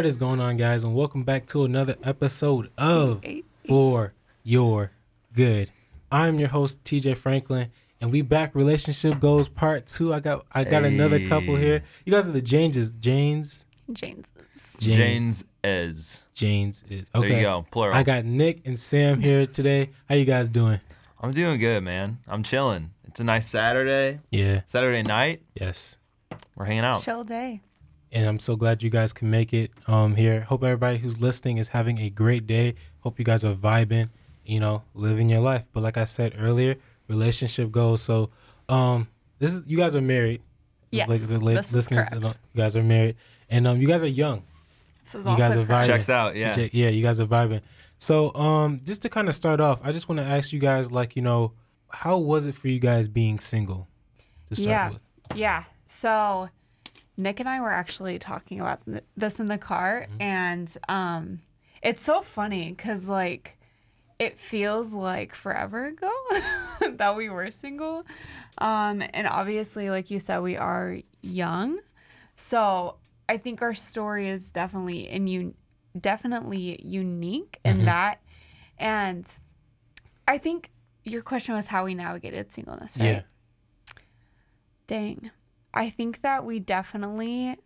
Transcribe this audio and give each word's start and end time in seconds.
What 0.00 0.06
is 0.06 0.16
going 0.16 0.40
on, 0.40 0.56
guys? 0.56 0.82
And 0.82 0.94
welcome 0.94 1.24
back 1.24 1.44
to 1.48 1.64
another 1.64 1.94
episode 2.02 2.70
of 2.78 3.22
For 3.68 4.14
Your 4.42 4.92
Good. 5.34 5.72
I'm 6.10 6.38
your 6.38 6.48
host, 6.48 6.82
TJ 6.84 7.18
Franklin, 7.18 7.70
and 8.00 8.10
we 8.10 8.22
back 8.22 8.54
relationship 8.54 9.20
goals 9.20 9.46
part 9.46 9.86
two. 9.86 10.14
I 10.14 10.20
got 10.20 10.46
I 10.50 10.64
got 10.64 10.86
another 10.86 11.28
couple 11.28 11.54
here. 11.54 11.82
You 12.06 12.14
guys 12.14 12.26
are 12.26 12.32
the 12.32 12.40
Janeses. 12.40 12.98
Janes. 12.98 13.66
Jane's. 13.92 14.26
Jane- 14.78 14.94
Jane's 14.96 15.44
Ez. 15.62 16.22
Janes 16.32 16.82
is 16.88 17.10
There 17.12 17.26
you 17.26 17.42
go. 17.42 17.66
Plural. 17.70 17.94
I 17.94 18.02
got 18.02 18.24
Nick 18.24 18.62
and 18.64 18.80
Sam 18.80 19.20
here 19.20 19.44
today. 19.44 19.90
How 20.08 20.14
you 20.14 20.24
guys 20.24 20.48
doing? 20.48 20.80
I'm 21.20 21.34
doing 21.34 21.60
good, 21.60 21.82
man. 21.82 22.20
I'm 22.26 22.42
chilling. 22.42 22.92
It's 23.06 23.20
a 23.20 23.24
nice 23.24 23.46
Saturday. 23.46 24.20
Yeah. 24.30 24.62
Saturday 24.64 25.02
night. 25.02 25.42
Yes. 25.54 25.98
We're 26.56 26.64
hanging 26.64 26.84
out. 26.84 27.02
Chill 27.02 27.22
day. 27.22 27.60
And 28.12 28.26
I'm 28.26 28.38
so 28.38 28.56
glad 28.56 28.82
you 28.82 28.90
guys 28.90 29.12
can 29.12 29.30
make 29.30 29.52
it 29.52 29.70
um 29.86 30.14
here. 30.16 30.42
Hope 30.42 30.62
everybody 30.64 30.98
who's 30.98 31.20
listening 31.20 31.58
is 31.58 31.68
having 31.68 31.98
a 31.98 32.10
great 32.10 32.46
day. 32.46 32.74
Hope 33.00 33.18
you 33.18 33.24
guys 33.24 33.44
are 33.44 33.54
vibing, 33.54 34.08
you 34.44 34.60
know, 34.60 34.82
living 34.94 35.28
your 35.28 35.40
life. 35.40 35.64
But 35.72 35.82
like 35.82 35.96
I 35.96 36.04
said 36.04 36.34
earlier, 36.38 36.76
relationship 37.08 37.70
goals. 37.70 38.02
So 38.02 38.30
um 38.68 39.08
this 39.38 39.52
is 39.54 39.62
you 39.66 39.76
guys 39.76 39.94
are 39.96 40.00
married. 40.02 40.42
Yes, 40.90 41.08
Like 41.08 41.20
the 41.20 41.38
li- 41.38 41.54
this 41.54 41.72
listeners 41.72 42.04
that 42.10 42.20
correct. 42.20 42.38
you 42.52 42.60
guys 42.62 42.74
are 42.76 42.82
married. 42.82 43.16
And 43.48 43.66
um 43.66 43.80
you 43.80 43.86
guys 43.88 44.02
are 44.02 44.08
young. 44.08 44.42
This 45.02 45.14
is 45.14 45.26
You 45.26 45.36
guys 45.36 45.56
are 45.56 45.64
correct. 45.64 45.70
vibing. 45.70 45.86
Checks 45.86 46.10
out. 46.10 46.36
Yeah. 46.36 46.56
Ja- 46.58 46.68
Yeah, 46.72 46.88
you 46.88 47.02
guys 47.02 47.20
are 47.20 47.26
vibing. 47.26 47.60
So 47.98 48.34
um 48.34 48.80
just 48.84 49.02
to 49.02 49.08
kind 49.08 49.28
of 49.28 49.34
start 49.34 49.60
off, 49.60 49.80
I 49.84 49.92
just 49.92 50.08
want 50.08 50.18
to 50.18 50.24
ask 50.24 50.52
you 50.52 50.58
guys 50.58 50.90
like, 50.90 51.14
you 51.16 51.22
know, 51.22 51.52
how 51.90 52.18
was 52.18 52.46
it 52.46 52.54
for 52.54 52.68
you 52.68 52.78
guys 52.80 53.08
being 53.08 53.38
single 53.38 53.86
to 54.48 54.56
start 54.56 54.68
Yeah. 54.68 54.90
with? 54.90 55.02
Yeah. 55.36 55.64
So 55.86 56.48
Nick 57.20 57.40
and 57.40 57.48
I 57.48 57.60
were 57.60 57.70
actually 57.70 58.18
talking 58.18 58.60
about 58.60 58.84
th- 58.84 59.04
this 59.16 59.38
in 59.40 59.46
the 59.46 59.58
car, 59.58 60.06
Mm-hmm. 60.10 60.22
and 60.22 60.76
um, 60.88 61.38
it's 61.82 62.02
so 62.02 62.22
funny 62.22 62.70
because 62.70 63.08
like 63.08 63.56
it 64.18 64.38
feels 64.38 64.92
like 64.92 65.34
forever 65.34 65.86
ago 65.86 66.12
that 66.92 67.16
we 67.16 67.28
were 67.30 67.50
single, 67.50 68.04
um, 68.58 69.02
and 69.14 69.26
obviously, 69.26 69.90
like 69.90 70.10
you 70.10 70.18
said, 70.20 70.38
we 70.40 70.56
are 70.56 70.98
young, 71.22 71.78
so 72.36 72.96
I 73.28 73.36
think 73.36 73.62
our 73.62 73.74
story 73.74 74.28
is 74.28 74.50
definitely 74.52 75.08
and 75.08 75.28
you 75.28 75.54
definitely 75.98 76.80
unique 76.84 77.60
in 77.64 77.84
that, 77.86 78.20
and 78.78 79.26
I 80.28 80.38
think 80.38 80.70
your 81.04 81.22
question 81.22 81.54
was 81.54 81.66
how 81.66 81.84
we 81.84 81.94
navigated 81.94 82.52
singleness, 82.52 82.96
right? 82.98 83.06
Yeah. 83.06 83.22
Dang. 84.86 85.30
I 85.72 85.90
think 85.90 86.22
that 86.22 86.44
we 86.44 86.58
definitely 86.58 87.56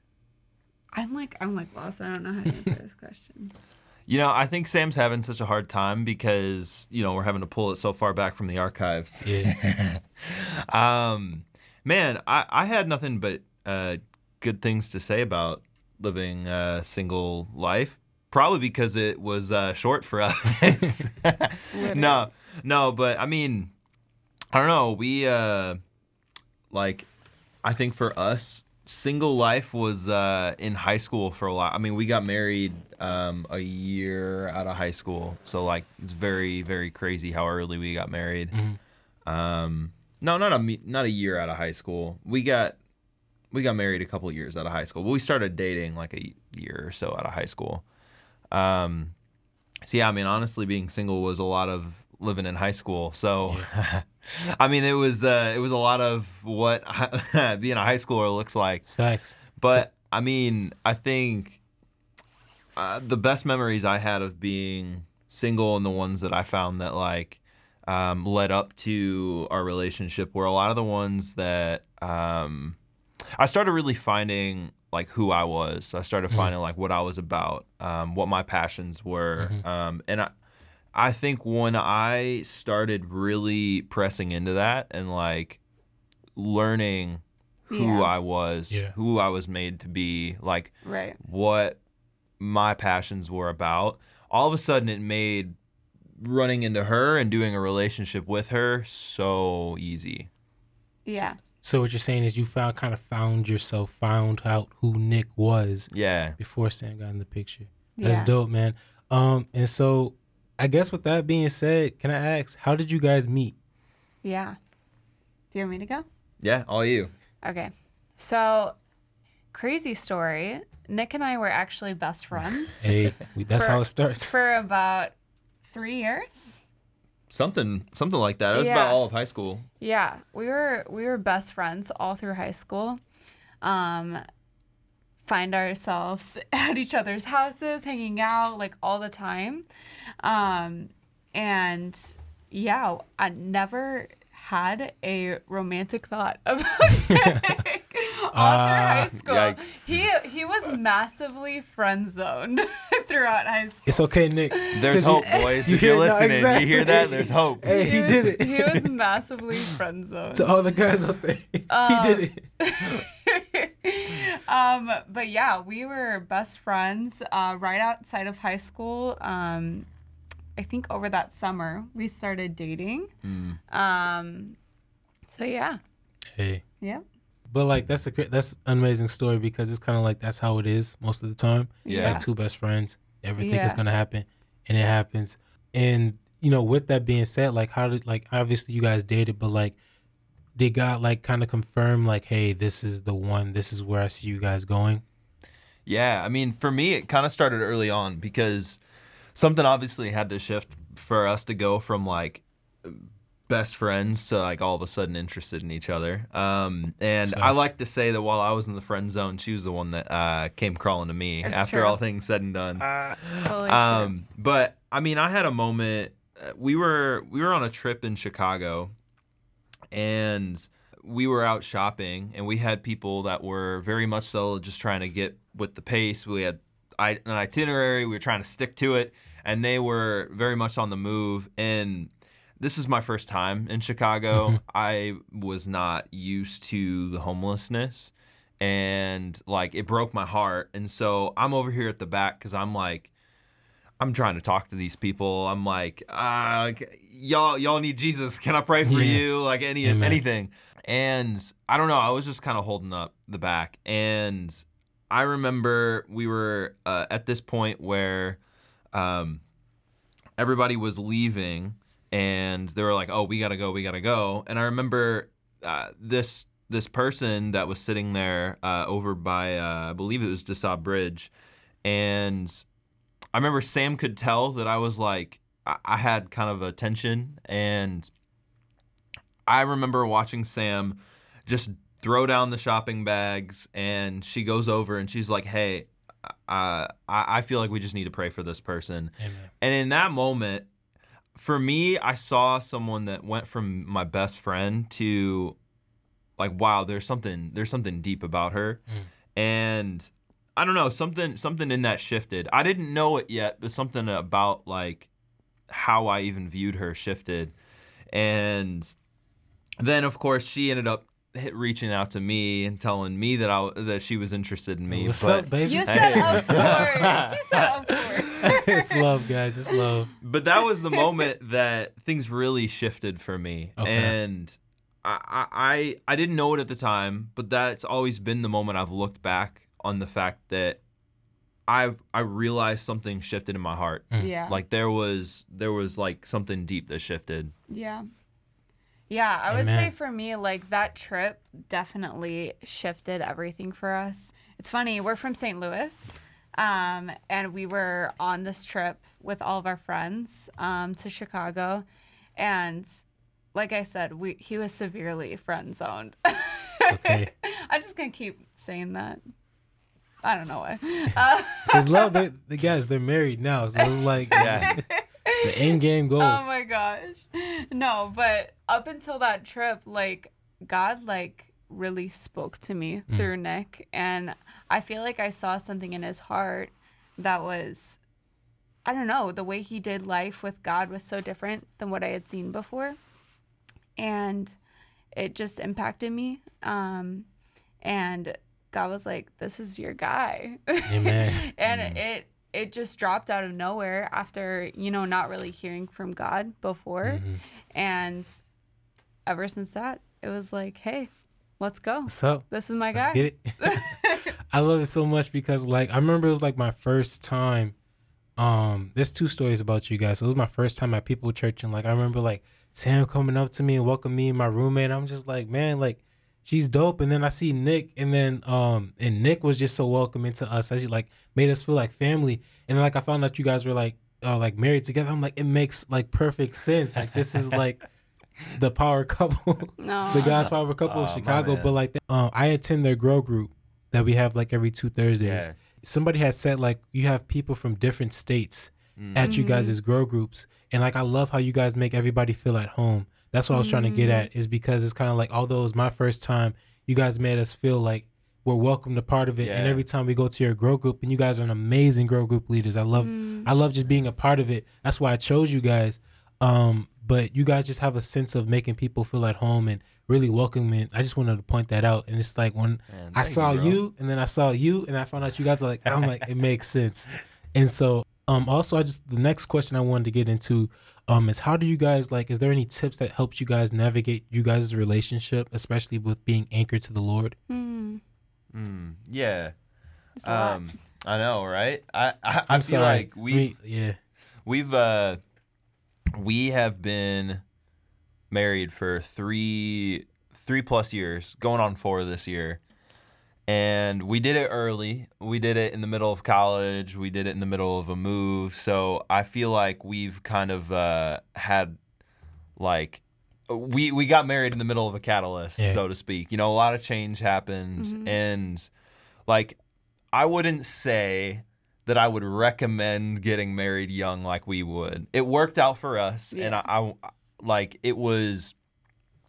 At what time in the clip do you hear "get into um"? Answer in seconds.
470.10-471.28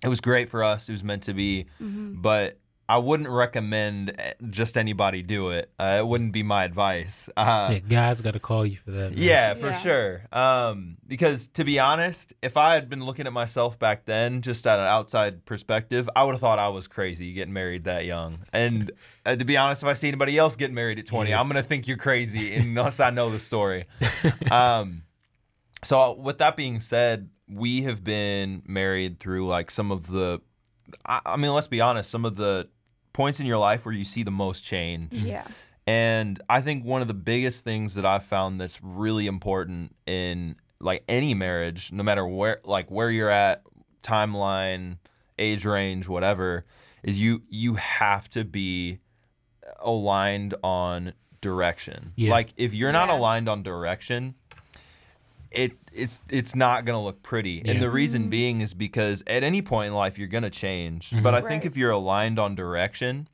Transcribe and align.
it 0.02 0.08
was 0.08 0.22
great 0.22 0.48
for 0.48 0.64
us. 0.64 0.88
It 0.88 0.94
was 0.94 1.04
meant 1.04 1.24
to 1.24 1.34
be, 1.34 1.66
but 1.82 2.58
I 2.88 3.00
wouldn't 3.00 3.30
recommend 3.30 4.14
eh, 4.20 4.34
just 4.52 4.78
anybody 4.78 5.24
do 5.24 5.50
it. 5.50 5.72
Uh, 5.80 5.98
it 6.02 6.06
wouldn't 6.08 6.34
be 6.34 6.44
my 6.44 6.64
advice. 6.66 7.30
Uh, 7.38 7.70
Yeah, 7.74 7.80
God's 7.80 8.22
got 8.22 8.32
to 8.36 8.40
call 8.40 8.66
you 8.66 8.78
for 8.78 8.92
that. 8.92 9.12
man. 9.12 9.14
yeah, 9.18 9.54
for 9.56 9.68
Yeah. 9.68 9.78
sure. 9.80 10.22
Um, 10.32 10.98
because 11.08 11.48
to 11.48 11.64
be 11.64 11.80
honest, 11.80 12.34
if 12.44 12.58
I 12.58 12.76
had 12.76 12.88
been 12.90 13.04
looking 13.04 13.26
at 13.26 13.34
myself 13.34 13.80
back 13.80 14.06
then, 14.06 14.42
just 14.42 14.66
at 14.68 14.78
an 14.80 14.86
outside 14.86 15.46
perspective, 15.46 16.08
I 16.16 16.24
would 16.24 16.34
have 16.34 16.42
thought 16.42 16.60
I 16.60 16.70
was 16.70 16.88
crazy 16.88 17.34
getting 17.34 17.54
married 17.54 17.86
that 17.86 18.06
young. 18.06 18.40
And 18.54 18.92
uh, 19.26 19.36
to 19.36 19.46
be 19.46 19.58
honest, 19.58 19.82
if 19.84 19.90
I 19.90 19.94
see 19.94 20.08
anybody 20.08 20.38
else 20.38 20.56
getting 20.56 20.76
married 20.76 21.00
at 21.00 21.08
20, 21.08 21.30
Yeah. 21.32 21.40
I'm 21.40 21.48
gonna 21.48 21.64
think 21.64 21.88
you're 21.88 21.98
crazy 21.98 22.54
unless 22.56 23.00
I 23.00 23.10
know 23.10 23.30
the 23.32 23.40
story. 23.40 23.86
um, 24.52 25.02
so 25.84 26.14
with 26.14 26.38
that 26.40 26.56
being 26.56 26.80
said, 26.80 27.30
we 27.48 27.84
have 27.84 28.04
been 28.04 28.62
married 28.68 29.20
through 29.20 29.48
like 29.48 29.70
some 29.72 29.92
of 29.92 30.08
the, 30.08 30.42
I, 31.06 31.22
I 31.26 31.38
mean, 31.38 31.52
let's 31.54 31.68
be 31.68 31.82
honest, 31.82 32.10
some 32.10 32.26
of 32.26 32.36
the 32.36 32.70
points 33.16 33.40
in 33.40 33.46
your 33.46 33.58
life 33.58 33.86
where 33.86 33.94
you 33.96 34.04
see 34.04 34.24
the 34.24 34.32
most 34.32 34.64
change. 34.64 35.12
Mm-hmm. 35.12 35.28
Yeah. 35.28 35.48
And 35.88 36.42
I 36.50 36.62
think 36.62 36.84
one 36.84 37.02
of 37.02 37.08
the 37.08 37.14
biggest 37.14 37.64
things 37.64 37.94
that 37.96 38.06
I've 38.06 38.26
found 38.26 38.60
that's 38.60 38.80
really 38.82 39.28
important 39.28 39.96
in 40.06 40.56
like 40.80 41.04
any 41.08 41.34
marriage, 41.34 41.92
no 41.92 42.04
matter 42.04 42.26
where 42.26 42.60
like 42.64 42.90
where 42.90 43.10
you're 43.10 43.30
at, 43.30 43.64
timeline, 44.02 44.98
age 45.38 45.66
range, 45.66 46.08
whatever, 46.08 46.66
is 47.04 47.20
you 47.20 47.44
you 47.50 47.76
have 47.76 48.30
to 48.32 48.44
be 48.44 49.00
aligned 49.80 50.56
on 50.64 51.14
direction. 51.42 52.14
Yeah. 52.16 52.32
Like 52.32 52.54
if 52.58 52.74
you're 52.74 52.92
not 52.92 53.10
Yeah. 53.10 53.18
aligned 53.18 53.48
on 53.50 53.62
direction, 53.64 54.36
it 55.56 55.72
it's 55.94 56.22
it's 56.30 56.56
not 56.56 56.86
gonna 56.86 57.04
look 57.04 57.24
pretty. 57.24 57.62
And 57.66 57.82
the 57.82 57.90
reason 57.90 58.26
mm. 58.26 58.30
being 58.30 58.62
is 58.62 58.74
because 58.74 59.24
at 59.28 59.44
any 59.44 59.62
point 59.62 59.88
in 59.88 59.94
life 59.94 60.20
you're 60.20 60.28
gonna 60.28 60.50
change. 60.50 61.10
Mm-hmm. 61.10 61.24
But 61.24 61.34
I 61.34 61.42
think 61.42 61.66
if 61.66 61.78
you're 61.78 61.92
aligned 61.92 62.38
on 62.38 62.56
direction, 62.56 63.28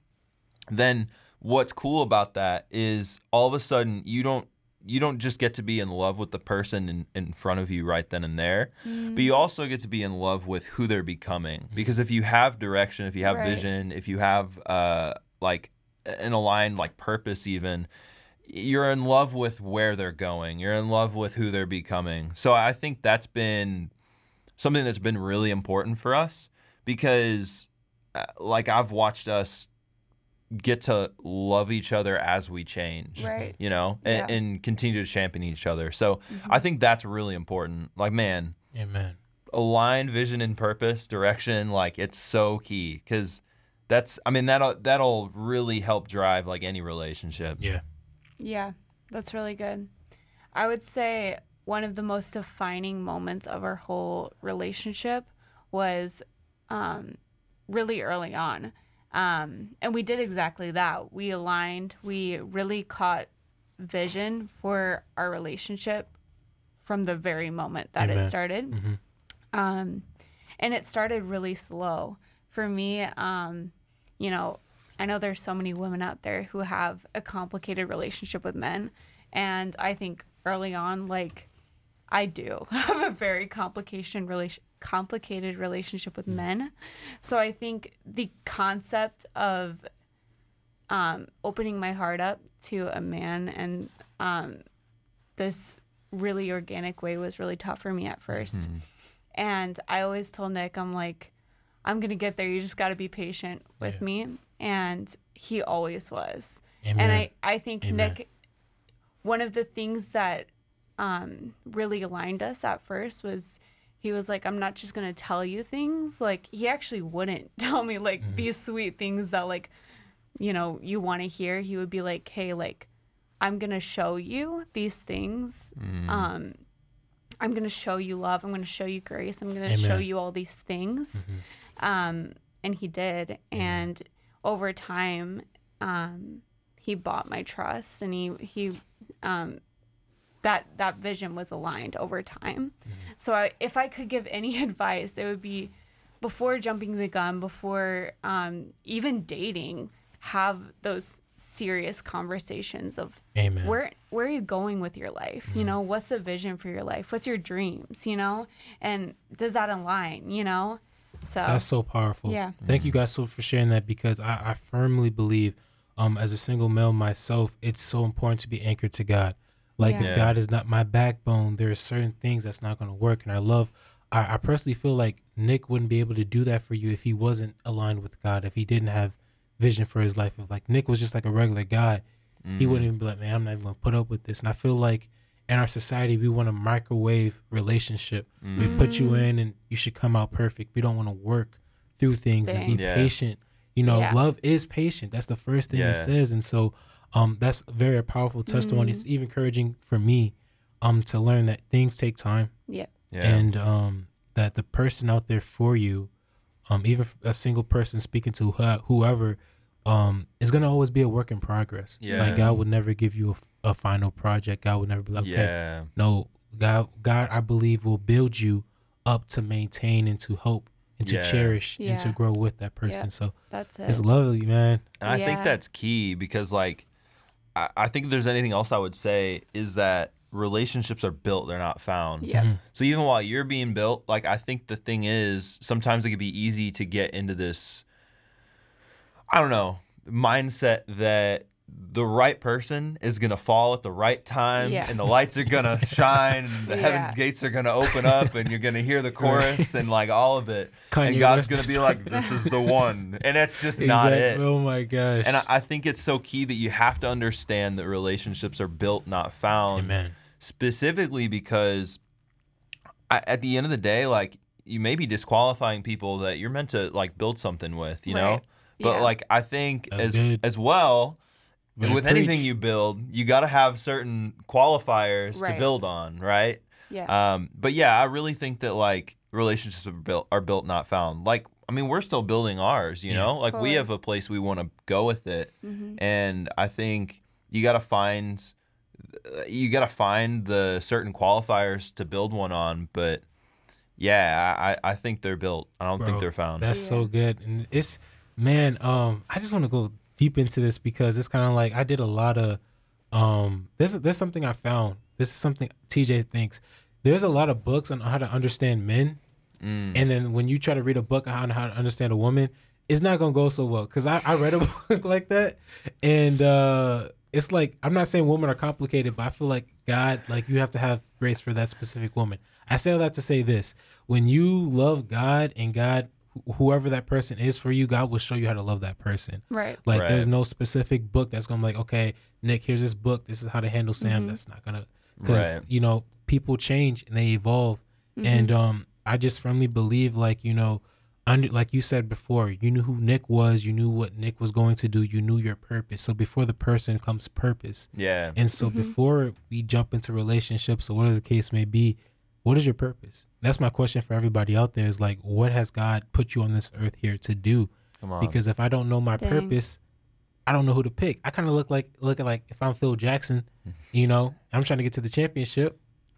then 0.70 1.08
what's 1.40 1.74
cool 1.74 2.04
about 2.04 2.36
that 2.36 2.68
is 2.70 3.20
all 3.32 3.48
of 3.48 3.54
a 3.54 3.60
sudden 3.60 4.04
you 4.06 4.24
don't 4.24 4.48
you 4.84 5.00
don't 5.00 5.20
just 5.20 5.40
get 5.40 5.54
to 5.56 5.62
be 5.64 5.80
in 5.80 5.90
love 5.90 6.18
with 6.18 6.32
the 6.32 6.40
person 6.40 6.90
in, 6.90 7.06
in 7.14 7.34
front 7.34 7.60
of 7.60 7.70
you 7.70 7.86
right 7.86 8.10
then 8.10 8.24
and 8.24 8.38
there 8.38 8.70
but 8.84 9.22
you 9.22 9.32
mm. 9.32 9.36
also 9.36 9.68
get 9.68 9.80
to 9.80 9.88
be 9.88 10.02
in 10.02 10.14
love 10.14 10.48
with 10.48 10.68
who 10.68 10.88
they're 10.88 11.04
becoming 11.04 11.68
because 11.74 12.00
if 12.00 12.10
you 12.12 12.22
have 12.24 12.60
direction 12.60 13.06
if 13.06 13.16
you 13.16 13.26
have 13.26 13.38
Right. 13.38 13.50
vision 13.50 13.92
if 13.92 14.08
you 14.08 14.20
have 14.20 14.60
uh 14.66 15.14
like 15.40 15.72
an 16.06 16.34
aligned 16.34 16.78
like 16.78 16.98
purpose 16.98 17.48
even 17.48 17.88
you're 18.54 18.90
in 18.92 19.06
love 19.06 19.34
with 19.34 19.62
where 19.62 19.96
they're 19.96 20.12
going 20.12 20.60
you're 20.60 20.74
in 20.74 20.90
love 20.90 21.16
with 21.16 21.36
who 21.36 21.50
they're 21.52 21.66
becoming 21.66 22.32
so 22.34 22.54
i 22.54 22.74
think 22.74 23.02
that's 23.02 23.28
been 23.28 23.90
something 24.58 24.84
that's 24.84 24.98
been 25.00 25.18
really 25.18 25.52
important 25.52 25.98
for 25.98 26.14
us 26.14 26.50
because 26.86 27.70
uh, 28.16 28.26
like 28.40 28.68
i've 28.68 28.92
watched 28.92 29.28
us 29.28 29.68
get 30.62 30.82
to 30.82 31.12
love 31.24 31.72
each 31.72 31.94
other 31.94 32.18
as 32.18 32.50
we 32.50 32.64
change 32.66 33.24
Right. 33.24 33.56
you 33.58 33.70
know 33.70 34.00
and, 34.04 34.18
Yeah. 34.18 34.22
Mm-hmm. 34.24 34.32
and 34.34 34.64
continue 34.64 35.02
to 35.06 35.10
champion 35.10 35.44
each 35.44 35.66
other 35.66 35.92
so 35.92 36.20
i 36.50 36.60
think 36.60 36.80
that's 36.82 37.06
really 37.06 37.36
important 37.36 37.92
like 37.96 38.12
man 38.12 38.56
Amen. 38.78 39.16
aligned 39.54 40.10
vision 40.10 40.42
and 40.42 40.58
purpose 40.58 41.08
direction 41.08 41.70
like 41.72 41.98
it's 41.98 42.18
so 42.18 42.58
key 42.60 42.96
because 43.04 43.42
that's 43.88 44.20
i 44.26 44.30
mean 44.30 44.46
that'll 44.48 44.76
that'll 44.82 45.30
really 45.34 45.80
help 45.80 46.10
drive 46.10 46.48
like 46.48 46.64
any 46.64 46.82
relationship 46.82 47.58
Yeah. 47.62 47.80
Yeah, 48.42 48.72
that's 49.12 49.34
really 49.34 49.56
good. 49.56 49.88
I 50.54 50.68
would 50.68 50.84
say 50.84 51.38
one 51.66 51.84
of 51.84 51.96
the 51.96 52.04
most 52.04 52.34
defining 52.34 53.02
moments 53.04 53.46
of 53.46 53.64
our 53.64 53.76
whole 53.76 54.34
relationship 54.42 55.26
was 55.72 56.24
um, 56.70 57.16
really 57.68 58.02
early 58.02 58.34
on. 58.34 58.74
Um, 59.14 59.76
and 59.82 59.94
we 59.94 60.04
did 60.04 60.20
exactly 60.20 60.72
that. 60.72 61.14
We 61.14 61.32
aligned, 61.32 61.96
we 62.02 62.38
really 62.38 62.84
caught 62.84 63.28
vision 63.78 64.50
for 64.62 65.04
our 65.18 65.30
relationship 65.30 66.10
from 66.84 67.04
the 67.04 67.16
very 67.16 67.50
moment 67.50 67.92
that 67.94 68.10
it 68.10 68.14
Amen. 68.14 68.30
started. 68.30 68.72
Mhm. 68.72 69.00
Um, 69.54 70.04
and 70.60 70.74
it 70.74 70.86
started 70.86 71.24
really 71.24 71.56
slow. 71.56 72.18
For 72.50 72.68
me, 72.68 73.04
um, 73.04 73.72
you 74.18 74.30
know, 74.32 74.60
I 75.02 75.06
know 75.08 75.18
there's 75.18 75.42
so 75.42 75.56
many 75.56 75.74
women 75.74 76.04
out 76.04 76.22
there 76.22 76.44
who 76.52 76.60
have 76.60 77.08
a 77.16 77.22
complicated 77.22 77.90
relationship 77.90 78.44
with 78.44 78.54
men. 78.54 78.92
And 79.34 79.76
I 79.80 79.96
think 79.96 80.24
early 80.46 80.76
on, 80.76 81.08
like, 81.08 81.50
I 82.08 82.28
do 82.28 82.68
have 82.72 83.02
a 83.02 83.10
very 83.10 83.48
complication 83.48 84.28
relation 84.28 84.64
complicated 84.80 85.58
relationship 85.58 86.16
with 86.18 86.28
men. 86.28 86.72
So 87.20 87.38
I 87.40 87.52
think 87.52 87.94
the 88.06 88.30
concept 88.46 89.26
of 89.36 89.80
um, 90.90 91.28
opening 91.44 91.80
my 91.80 91.94
heart 91.94 92.20
up 92.20 92.40
to 92.64 92.90
a 92.96 93.02
man 93.02 93.50
and 93.50 93.90
um, 94.20 94.58
this 95.36 95.80
really 96.12 96.52
organic 96.52 97.02
way 97.02 97.18
was 97.18 97.40
really 97.40 97.56
tough 97.56 97.80
for 97.80 97.92
me 97.94 98.06
at 98.08 98.22
1st 98.22 98.68
And 99.36 99.80
I 99.88 100.02
always 100.02 100.30
told 100.32 100.52
Nick, 100.52 100.78
I'm 100.78 100.94
like, 100.94 101.32
I'm 101.86 102.00
gonna 102.00 102.16
get 102.16 102.38
there. 102.38 102.48
You 102.48 102.62
just 102.62 102.78
got 102.78 102.90
to 102.90 102.96
be 102.96 103.08
patient 103.08 103.64
with 103.80 103.96
Yeah. 103.96 104.04
me. 104.06 104.28
And 104.62 105.14
he 105.34 105.62
always 105.62 106.10
was. 106.12 106.62
Amen. 106.86 107.00
And 107.00 107.12
I, 107.12 107.32
I 107.44 107.58
think 107.58 107.84
Amen. 107.86 107.96
Nick, 108.16 108.30
one 109.24 109.42
of 109.42 109.54
the 109.54 109.64
things 109.66 110.10
that 110.10 110.46
um, 110.98 111.56
really 111.66 112.02
aligned 112.04 112.42
us 112.44 112.64
at 112.64 112.82
first 112.86 113.24
was 113.24 113.60
he 113.98 114.12
was 114.12 114.30
like, 114.30 114.46
I'm 114.46 114.60
not 114.60 114.76
just 114.76 114.94
gonna 114.94 115.14
tell 115.14 115.44
you 115.44 115.64
things. 115.64 116.22
Like 116.22 116.48
he 116.52 116.68
actually 116.68 117.02
wouldn't 117.02 117.52
tell 117.58 117.84
me 117.84 117.98
like 117.98 118.22
Mm-hmm. 118.22 118.36
these 118.36 118.58
sweet 118.58 118.98
things 118.98 119.32
that 119.32 119.48
like, 119.48 119.70
you 120.40 120.54
know, 120.54 120.80
you 120.82 121.00
want 121.00 121.22
to 121.24 121.28
hear. 121.28 121.62
He 121.62 121.76
would 121.78 121.90
be 121.90 122.02
like, 122.02 122.30
Hey, 122.30 122.54
like, 122.54 122.88
I'm 123.40 123.58
gonna 123.60 123.80
show 123.80 124.16
you 124.16 124.66
these 124.74 124.98
things. 124.98 125.74
Mm. 125.80 126.10
Um, 126.10 126.54
I'm 127.40 127.54
gonna 127.56 127.70
show 127.70 127.98
you 127.98 128.16
love. 128.16 128.44
I'm 128.44 128.52
gonna 128.52 128.66
show 128.66 128.86
you 128.86 129.02
grace. 129.02 129.42
I'm 129.42 129.54
gonna 129.54 129.76
show 129.78 129.98
you 129.98 130.20
all 130.20 130.32
these 130.32 130.62
things. 130.62 131.16
Mm-hmm. 131.16 131.86
Um, 131.86 132.34
and 132.64 132.76
he 132.76 132.88
did. 132.88 133.40
And 133.52 134.00
over 134.44 134.74
time, 134.74 135.44
um, 135.80 136.42
he 136.80 136.96
bought 136.96 137.30
my 137.30 137.44
trust, 137.44 138.02
and 138.02 138.14
he 138.14 138.32
he 138.40 138.80
um, 139.24 139.60
that 140.42 140.66
that 140.78 140.98
vision 140.98 141.36
was 141.36 141.52
aligned 141.52 141.96
over 141.96 142.22
time. 142.22 142.72
So 143.18 143.34
I, 143.34 143.52
if 143.60 143.78
I 143.78 143.88
could 143.88 144.08
give 144.10 144.28
any 144.30 144.62
advice, 144.64 145.18
it 145.18 145.26
would 145.26 145.42
be 145.42 145.72
before 146.22 146.60
jumping 146.60 146.98
the 146.98 147.08
gun, 147.08 147.40
before 147.40 148.14
um, 148.24 148.68
even 148.86 149.24
dating, 149.24 149.90
have 150.20 150.72
those 150.84 151.24
serious 151.36 152.02
conversations 152.02 153.00
of 153.00 153.20
Amen. 153.36 153.66
where 153.66 153.92
where 154.12 154.28
are 154.28 154.30
you 154.30 154.42
going 154.42 154.80
with 154.80 154.96
your 154.96 155.10
life? 155.10 155.50
You 155.56 155.64
know 155.64 155.82
what's 155.82 156.10
the 156.10 156.20
vision 156.20 156.58
for 156.58 156.70
your 156.70 156.84
life? 156.84 157.12
What's 157.12 157.26
your 157.26 157.38
dreams? 157.38 158.06
You 158.06 158.18
know 158.18 158.48
and 158.80 159.16
does 159.36 159.54
that 159.54 159.70
align? 159.70 160.30
You 160.30 160.44
know 160.44 160.80
so 161.28 161.36
That's 161.48 161.66
so 161.66 161.84
powerful. 161.84 162.32
Yeah. 162.32 162.52
Thank 162.66 162.86
you 162.86 162.92
guys 162.92 163.12
so 163.12 163.26
for 163.26 163.42
sharing 163.42 163.70
that 163.70 163.86
because 163.88 164.20
I, 164.20 164.34
I 164.52 164.54
firmly 164.54 165.10
believe, 165.10 165.56
um, 165.98 166.18
as 166.18 166.34
a 166.34 166.38
single 166.38 166.70
male 166.70 166.94
myself, 166.94 167.58
it's 167.62 167.82
so 167.82 168.04
important 168.06 168.40
to 168.42 168.50
be 168.50 168.62
anchored 168.62 168.94
to 168.94 169.04
God. 169.04 169.36
Like 169.78 169.94
Yeah. 169.96 170.00
if 170.02 170.06
Yeah. 170.08 170.16
God 170.18 170.38
is 170.38 170.50
not 170.52 170.68
my 170.68 170.84
backbone, 170.84 171.56
there 171.58 171.70
are 171.72 171.76
certain 171.76 172.14
things 172.14 172.44
that's 172.44 172.62
not 172.62 172.80
going 172.80 172.90
to 172.90 172.96
work. 172.96 173.24
And 173.24 173.32
I 173.32 173.38
love, 173.38 173.72
I, 174.12 174.34
I 174.34 174.38
personally 174.38 174.74
feel 174.74 174.96
like 174.96 175.22
Nick 175.38 175.70
wouldn't 175.70 175.90
be 175.90 176.00
able 176.00 176.16
to 176.16 176.24
do 176.26 176.44
that 176.46 176.62
for 176.62 176.74
you 176.76 176.92
if 176.92 177.04
he 177.04 177.14
wasn't 177.14 177.56
aligned 177.66 178.02
with 178.04 178.22
God. 178.22 178.46
If 178.46 178.56
he 178.56 178.66
didn't 178.66 178.90
have 178.90 179.14
vision 179.60 179.86
for 179.86 180.02
his 180.02 180.18
life, 180.18 180.34
if 180.38 180.50
like 180.50 180.68
Nick 180.70 180.88
was 180.90 181.00
just 181.00 181.14
like 181.16 181.26
a 181.26 181.32
regular 181.32 181.64
guy, 181.64 182.02
he 182.58 182.66
wouldn't 182.66 182.86
even 182.88 182.98
be 182.98 183.06
like, 183.06 183.20
man, 183.20 183.36
I'm 183.36 183.44
not 183.44 183.52
even 183.52 183.64
going 183.64 183.76
to 183.76 183.82
put 183.82 183.94
up 183.94 184.10
with 184.10 184.24
this. 184.24 184.40
And 184.40 184.50
I 184.50 184.54
feel 184.54 184.74
like 184.76 185.08
in 185.52 185.60
our 185.60 185.68
society, 185.68 186.16
we 186.18 186.30
want 186.30 186.48
a 186.50 186.52
microwave 186.52 187.42
relationship. 187.50 188.28
We 188.60 188.68
put 188.78 189.00
you 189.00 189.14
in 189.16 189.38
and 189.40 189.54
you 189.70 189.78
should 189.78 189.94
come 189.94 190.16
out 190.16 190.32
perfect. 190.32 190.74
We 190.76 190.82
don't 190.82 190.96
want 190.96 191.08
to 191.10 191.14
work 191.14 191.60
through 192.00 192.16
things 192.16 192.50
and 192.50 192.66
be 192.78 192.82
Yeah. 192.84 192.96
patient. 192.96 193.38
You 193.76 193.84
know, 193.84 194.00
Yeah. 194.00 194.14
love 194.14 194.40
is 194.44 194.66
patient. 194.66 195.12
That's 195.12 195.26
the 195.28 195.36
first 195.36 195.70
thing 195.70 195.80
Yeah. 195.82 195.92
it 195.92 195.96
says. 195.96 196.32
And 196.32 196.44
so 196.44 196.74
um, 197.14 197.36
that's 197.42 197.64
a 197.68 197.72
very 197.74 198.02
powerful 198.02 198.44
testimony. 198.44 198.92
It's 198.92 199.06
even 199.06 199.26
encouraging 199.26 199.76
for 199.82 200.00
me 200.00 200.34
um, 200.82 201.04
to 201.04 201.20
learn 201.20 201.46
that 201.48 201.60
things 201.70 201.96
take 201.98 202.16
time 202.16 202.50
yeah 202.68 202.86
yeah 203.12 203.22
and 203.36 203.56
um, 203.58 204.08
that 204.34 204.56
the 204.56 204.64
person 204.64 205.10
out 205.10 205.28
there 205.28 205.42
for 205.42 205.76
you, 205.76 206.10
um, 206.70 206.82
even 206.86 207.06
a 207.24 207.34
single 207.34 207.64
person 207.64 208.00
speaking 208.00 208.32
to 208.34 208.52
whoever, 208.88 209.38
um, 209.86 210.28
is 210.40 210.50
going 210.52 210.62
to 210.64 210.70
always 210.70 210.90
be 210.90 211.02
a 211.02 211.10
work 211.10 211.30
in 211.32 211.40
progress. 211.42 211.98
Yeah. 212.02 212.20
Like 212.24 212.36
God 212.38 212.54
would 212.58 212.68
never 212.70 212.94
give 212.94 213.14
you 213.14 213.32
a, 213.32 213.36
a 213.64 213.74
final 213.74 214.12
project. 214.12 214.64
God 214.64 214.80
would 214.80 214.90
never 214.90 215.02
be 215.02 215.14
like, 215.14 215.22
okay, 215.24 215.32
yeah 215.32 215.84
no, 215.96 216.28
God, 216.58 216.90
God, 217.02 217.30
I 217.32 217.42
believe 217.42 217.86
will 217.86 217.98
build 217.98 218.40
you 218.40 218.64
up 219.06 219.28
to 219.30 219.42
maintain 219.42 220.08
and 220.08 220.20
to 220.22 220.36
hope 220.36 220.70
and 221.00 221.08
to 221.08 221.16
Yeah. 221.16 221.24
cherish 221.24 221.78
and 221.80 221.98
to 222.00 222.10
grow 222.12 222.32
with 222.32 222.58
that 222.58 222.76
person. 222.76 223.06
Yeah. 223.08 223.10
So 223.10 223.34
That's 223.50 223.80
it. 223.80 223.90
it's 223.90 224.00
lovely, 224.02 224.42
man. 224.42 224.82
And 225.00 225.10
I 225.10 225.18
think 225.26 225.44
that's 225.44 225.68
key 225.68 226.14
because, 226.16 226.52
like, 226.52 226.86
I, 227.56 227.70
I 227.76 227.88
think 227.88 228.06
if 228.06 228.12
there's 228.12 228.28
anything 228.28 228.52
else 228.52 228.72
I 228.72 228.78
would 228.78 228.94
say 228.96 229.42
is 229.54 229.76
that 229.76 230.12
relationships 230.32 231.04
are 231.04 231.12
built, 231.12 231.48
they're 231.48 231.58
not 231.58 231.82
found. 231.82 232.26
yeah. 232.26 232.44
Mm-hmm. 232.44 232.52
So 232.74 232.84
even 232.84 233.04
while 233.04 233.22
you're 233.22 233.44
being 233.44 233.74
built, 233.74 234.04
like, 234.08 234.26
I 234.26 234.38
think 234.38 234.68
the 234.68 234.76
thing 234.76 235.04
is 235.06 235.58
sometimes 235.62 236.06
it 236.06 236.10
could 236.12 236.20
be 236.20 236.38
easy 236.40 236.70
to 236.72 236.86
get 236.86 237.12
into 237.12 237.34
this, 237.36 237.84
I 239.32 239.40
don't 239.42 239.50
know, 239.50 239.80
mindset 240.08 240.82
that 240.88 241.46
the 241.94 242.06
right 242.06 242.40
person 242.40 242.98
is 243.02 243.20
going 243.20 243.32
to 243.32 243.38
fall 243.38 243.74
at 243.74 243.82
the 243.82 243.92
right 243.92 244.24
time 244.24 244.72
Yeah. 244.72 244.86
and 244.90 244.98
the 244.98 245.06
lights 245.06 245.36
are 245.38 245.44
going 245.44 245.64
to 245.78 245.78
shine 245.86 246.46
and 246.46 246.68
the 246.68 246.76
Yeah. 246.78 246.82
heavens 246.82 247.14
gates 247.14 247.44
are 247.44 247.50
going 247.50 247.66
to 247.66 247.74
open 247.74 248.06
up 248.06 248.34
and 248.36 248.50
you're 248.50 248.60
going 248.60 248.76
to 248.76 248.82
hear 248.82 249.02
the 249.02 249.12
chorus 249.12 249.74
and 249.76 249.90
like 249.90 250.10
all 250.10 250.38
of 250.38 250.48
it. 250.48 250.72
Kanye 250.92 251.08
and 251.10 251.20
God's 251.20 251.38
West 251.40 251.50
going 251.50 251.64
to 251.64 251.68
be 251.70 251.80
like, 251.80 252.06
this 252.06 252.32
is 252.32 252.44
the 252.56 252.62
one. 252.62 253.18
And 253.22 253.36
that's 253.36 253.62
just 253.62 253.82
not 253.82 254.14
it. 254.14 254.40
Oh 254.40 254.60
my 254.60 254.84
gosh. 254.84 255.24
And 255.26 255.36
I, 255.36 255.44
I 255.48 255.60
think 255.60 255.86
it's 255.86 256.00
so 256.02 256.18
key 256.18 256.46
that 256.46 256.54
you 256.54 256.70
have 256.70 256.98
to 257.02 257.08
understand 257.10 257.78
that 257.78 257.88
relationships 257.88 258.62
are 258.62 258.70
built, 258.70 259.06
not 259.06 259.34
found. 259.34 259.84
Amen. 259.84 260.16
Specifically 260.40 261.28
because 261.28 262.00
I, 263.10 263.22
at 263.28 263.42
the 263.42 263.58
end 263.58 263.66
of 263.66 263.70
the 263.70 263.78
day, 263.78 264.08
like 264.08 264.38
you 264.64 264.80
may 264.80 264.96
be 264.96 265.06
disqualifying 265.06 265.84
people 265.84 266.20
that 266.20 266.38
you're 266.38 266.50
meant 266.50 266.70
to 266.70 266.90
like 266.92 267.18
build 267.18 267.38
something 267.38 267.76
with, 267.76 268.08
you 268.08 268.14
know. 268.14 268.40
But 268.80 268.96
Yeah. 268.96 269.02
like 269.02 269.24
I 269.30 269.42
think 269.42 269.90
That's 269.92 270.04
as 270.04 270.16
good. 270.16 270.40
as 270.44 270.58
well 270.58 271.18
Better 271.78 271.94
with 271.94 272.06
anything 272.06 272.42
you 272.42 272.54
build, 272.56 273.14
you 273.16 273.26
got 273.26 273.40
to 273.42 273.48
have 273.48 273.80
certain 273.80 274.34
qualifiers 274.48 275.44
to 275.46 275.58
build 275.58 275.84
on, 275.84 276.18
right? 276.18 276.62
Yeah. 276.90 277.06
Um, 277.34 277.50
but 277.56 277.74
yeah, 277.74 277.98
I 278.00 278.04
really 278.06 278.34
think 278.34 278.60
that 278.60 278.74
like 278.74 279.16
relationships 279.32 279.88
are 279.88 279.92
built 279.92 280.28
are 280.32 280.42
built 280.42 280.66
not 280.66 280.88
found. 280.88 281.26
Like 281.26 281.46
I 281.70 281.72
mean, 281.74 281.88
we're 281.88 282.02
still 282.02 282.22
building 282.22 282.60
ours, 282.60 283.04
you 283.04 283.12
Yeah. 283.14 283.20
know. 283.20 283.38
Like 283.38 283.54
we 283.60 283.74
have 283.74 283.90
a 283.90 283.98
place 283.98 284.30
we 284.30 284.40
want 284.40 284.60
to 284.60 284.70
go 284.86 285.06
with 285.06 285.26
it, 285.28 285.54
Mhm. 285.66 285.96
and 286.00 286.50
I 286.58 286.68
think 286.68 287.22
you 287.50 287.64
got 287.64 287.74
to 287.74 287.80
find 287.80 288.44
you 289.48 289.70
got 289.70 289.82
to 289.82 289.88
find 289.88 290.46
the 290.46 290.80
certain 290.82 291.14
qualifiers 291.14 291.94
to 291.96 292.06
build 292.06 292.34
one 292.34 292.52
on. 292.52 292.90
But 292.94 293.24
yeah, 293.98 294.56
I 294.58 294.92
I 294.92 294.96
think 294.96 295.22
they're 295.22 295.38
built. 295.38 295.70
I 295.80 295.86
don't 295.86 296.04
think 296.04 296.20
they're 296.20 296.32
found. 296.32 296.64
That's 296.64 296.80
so 296.80 297.06
good. 297.06 297.40
And 297.42 297.68
it's 297.72 298.00
man, 298.36 298.78
um, 298.82 299.24
I 299.30 299.40
just 299.40 299.52
want 299.52 299.64
to 299.64 299.70
go 299.70 299.92
deep 300.22 300.38
into 300.38 300.60
this 300.60 300.78
because 300.78 301.18
it's 301.18 301.28
kind 301.28 301.48
of 301.48 301.56
like 301.56 301.74
I 301.74 301.84
did 301.84 302.00
a 302.00 302.06
lot 302.06 302.38
of 302.38 302.60
um 303.12 303.70
this 303.80 303.96
is 303.96 304.02
this 304.02 304.18
is 304.18 304.20
something 304.20 304.46
I 304.46 304.54
found. 304.54 304.98
This 305.18 305.30
is 305.30 305.36
something 305.36 305.68
TJ 305.90 306.28
thinks. 306.28 306.62
There's 307.02 307.24
a 307.24 307.28
lot 307.28 307.50
of 307.50 307.64
books 307.64 307.90
on 307.90 308.02
how 308.02 308.20
to 308.20 308.30
understand 308.30 308.86
men. 308.86 309.18
Mm. 309.64 309.94
And 309.96 310.12
then 310.12 310.32
when 310.32 310.48
you 310.48 310.60
try 310.60 310.76
to 310.76 310.84
read 310.84 310.98
a 310.98 311.02
book 311.02 311.26
on 311.26 311.50
how 311.50 311.66
to 311.66 311.74
understand 311.74 312.14
a 312.14 312.16
woman, 312.16 312.50
it's 312.88 313.02
not 313.02 313.18
gonna 313.18 313.32
go 313.32 313.50
so 313.50 313.66
well. 313.66 313.88
Cause 313.88 314.06
I, 314.06 314.22
I 314.24 314.36
read 314.36 314.54
a 314.54 314.60
book 314.88 315.04
like 315.04 315.30
that 315.30 315.58
and 316.04 316.40
uh 316.40 317.10
it's 317.34 317.52
like 317.52 317.76
I'm 317.82 317.96
not 317.96 318.08
saying 318.08 318.28
women 318.28 318.48
are 318.48 318.56
complicated, 318.56 319.16
but 319.16 319.24
I 319.24 319.30
feel 319.32 319.48
like 319.48 319.74
God, 319.88 320.22
like 320.30 320.48
you 320.48 320.60
have 320.60 320.70
to 320.72 320.80
have 320.80 321.02
grace 321.18 321.40
for 321.40 321.52
that 321.54 321.70
specific 321.70 322.16
woman. 322.16 322.38
I 322.70 322.76
say 322.78 322.92
all 322.92 323.00
that 323.00 323.14
to 323.16 323.22
say 323.24 323.42
this: 323.42 323.74
when 324.06 324.28
you 324.28 324.66
love 324.66 325.08
God 325.08 325.52
and 325.56 325.74
God, 325.74 326.10
whoever 326.56 326.90
that 326.90 327.06
person 327.06 327.38
is 327.40 327.58
for 327.58 327.72
you, 327.72 327.88
God 327.88 328.10
will 328.10 328.18
show 328.20 328.36
you 328.36 328.48
how 328.48 328.54
to 328.54 328.62
love 328.62 328.82
that 328.82 328.98
person. 329.00 329.42
right. 329.50 329.78
Like 329.86 330.02
Right. 330.02 330.10
there's 330.10 330.28
no 330.28 330.44
specific 330.44 331.12
book 331.12 331.30
that's 331.32 331.48
gonna 331.48 331.60
be 331.62 331.66
like, 331.68 331.76
okay, 331.80 332.14
Nick, 332.42 332.64
here's 332.64 332.82
this 332.82 332.94
book. 332.94 333.26
This 333.28 333.42
is 333.42 333.50
how 333.50 333.60
to 333.60 333.70
handle 333.70 333.94
Sam. 333.94 334.26
Mhm. 334.26 334.30
That's 334.30 334.48
not 334.48 334.64
gonna 334.64 334.86
because 335.20 335.58
Right. 335.60 335.66
you 335.70 335.80
know 335.80 336.04
people 336.28 336.56
change 336.58 337.04
and 337.08 337.16
they 337.18 337.30
evolve, 337.30 337.80
and 338.18 338.52
um, 338.52 338.86
I 339.06 339.18
just 339.18 339.40
firmly 339.40 339.68
believe 339.68 340.16
like 340.16 340.44
you 340.44 340.54
know, 340.54 340.82
under 341.28 341.50
like 341.50 341.74
you 341.74 341.82
said 341.82 342.08
before, 342.08 342.50
you 342.50 342.72
knew 342.72 342.84
who 342.84 342.96
Nick 342.96 343.28
was, 343.30 343.66
you 343.66 343.74
knew 343.74 343.90
what 343.90 344.18
Nick 344.18 344.40
was 344.40 344.52
going 344.52 344.76
to 344.78 344.88
do, 344.88 345.02
you 345.04 345.22
knew 345.22 345.38
your 345.38 345.56
purpose. 345.56 346.02
So 346.02 346.14
before 346.14 346.46
the 346.46 346.54
person 346.54 346.98
comes 346.98 347.28
purpose, 347.28 347.90
yeah. 347.96 348.32
and 348.36 348.50
so 348.50 348.70
before 348.70 349.34
we 349.50 349.62
jump 349.64 349.94
into 349.94 350.14
relationships 350.14 350.90
or 350.90 350.96
whatever 350.98 351.16
the 351.16 351.22
case 351.22 351.52
may 351.52 351.66
be, 351.66 351.98
what 352.44 352.58
is 352.58 352.66
your 352.66 352.74
purpose? 352.74 353.26
That's 353.42 353.60
my 353.60 353.70
question 353.70 354.02
for 354.02 354.14
everybody 354.14 354.56
out 354.56 354.74
there. 354.74 354.88
Is 354.88 355.00
like, 355.00 355.20
what 355.22 355.52
has 355.52 355.70
God 355.72 356.04
put 356.12 356.36
you 356.36 356.42
on 356.44 356.52
this 356.54 356.72
earth 356.80 356.96
here 357.02 357.18
to 357.18 357.36
do? 357.36 357.70
Come 358.00 358.12
on. 358.12 358.22
because 358.22 358.48
if 358.48 358.60
I 358.60 358.68
don't 358.68 358.90
know 358.90 359.00
my 359.00 359.18
Dang. 359.18 359.30
purpose, 359.30 359.78
I 360.48 360.52
don't 360.54 360.66
know 360.66 360.74
who 360.74 360.82
to 360.82 360.90
pick. 360.90 361.20
I 361.24 361.30
kind 361.30 361.48
of 361.48 361.54
look 361.54 361.70
like 361.70 361.88
look 362.00 362.20
at 362.20 362.26
like 362.26 362.44
if 362.50 362.62
I'm 362.62 362.74
Phil 362.74 362.96
Jackson, 362.96 363.48
you 363.92 364.08
know, 364.08 364.34
I'm 364.52 364.64
trying 364.64 364.78
to 364.80 364.84
get 364.84 364.94
to 364.94 365.02
the 365.02 365.10
championship. 365.10 365.78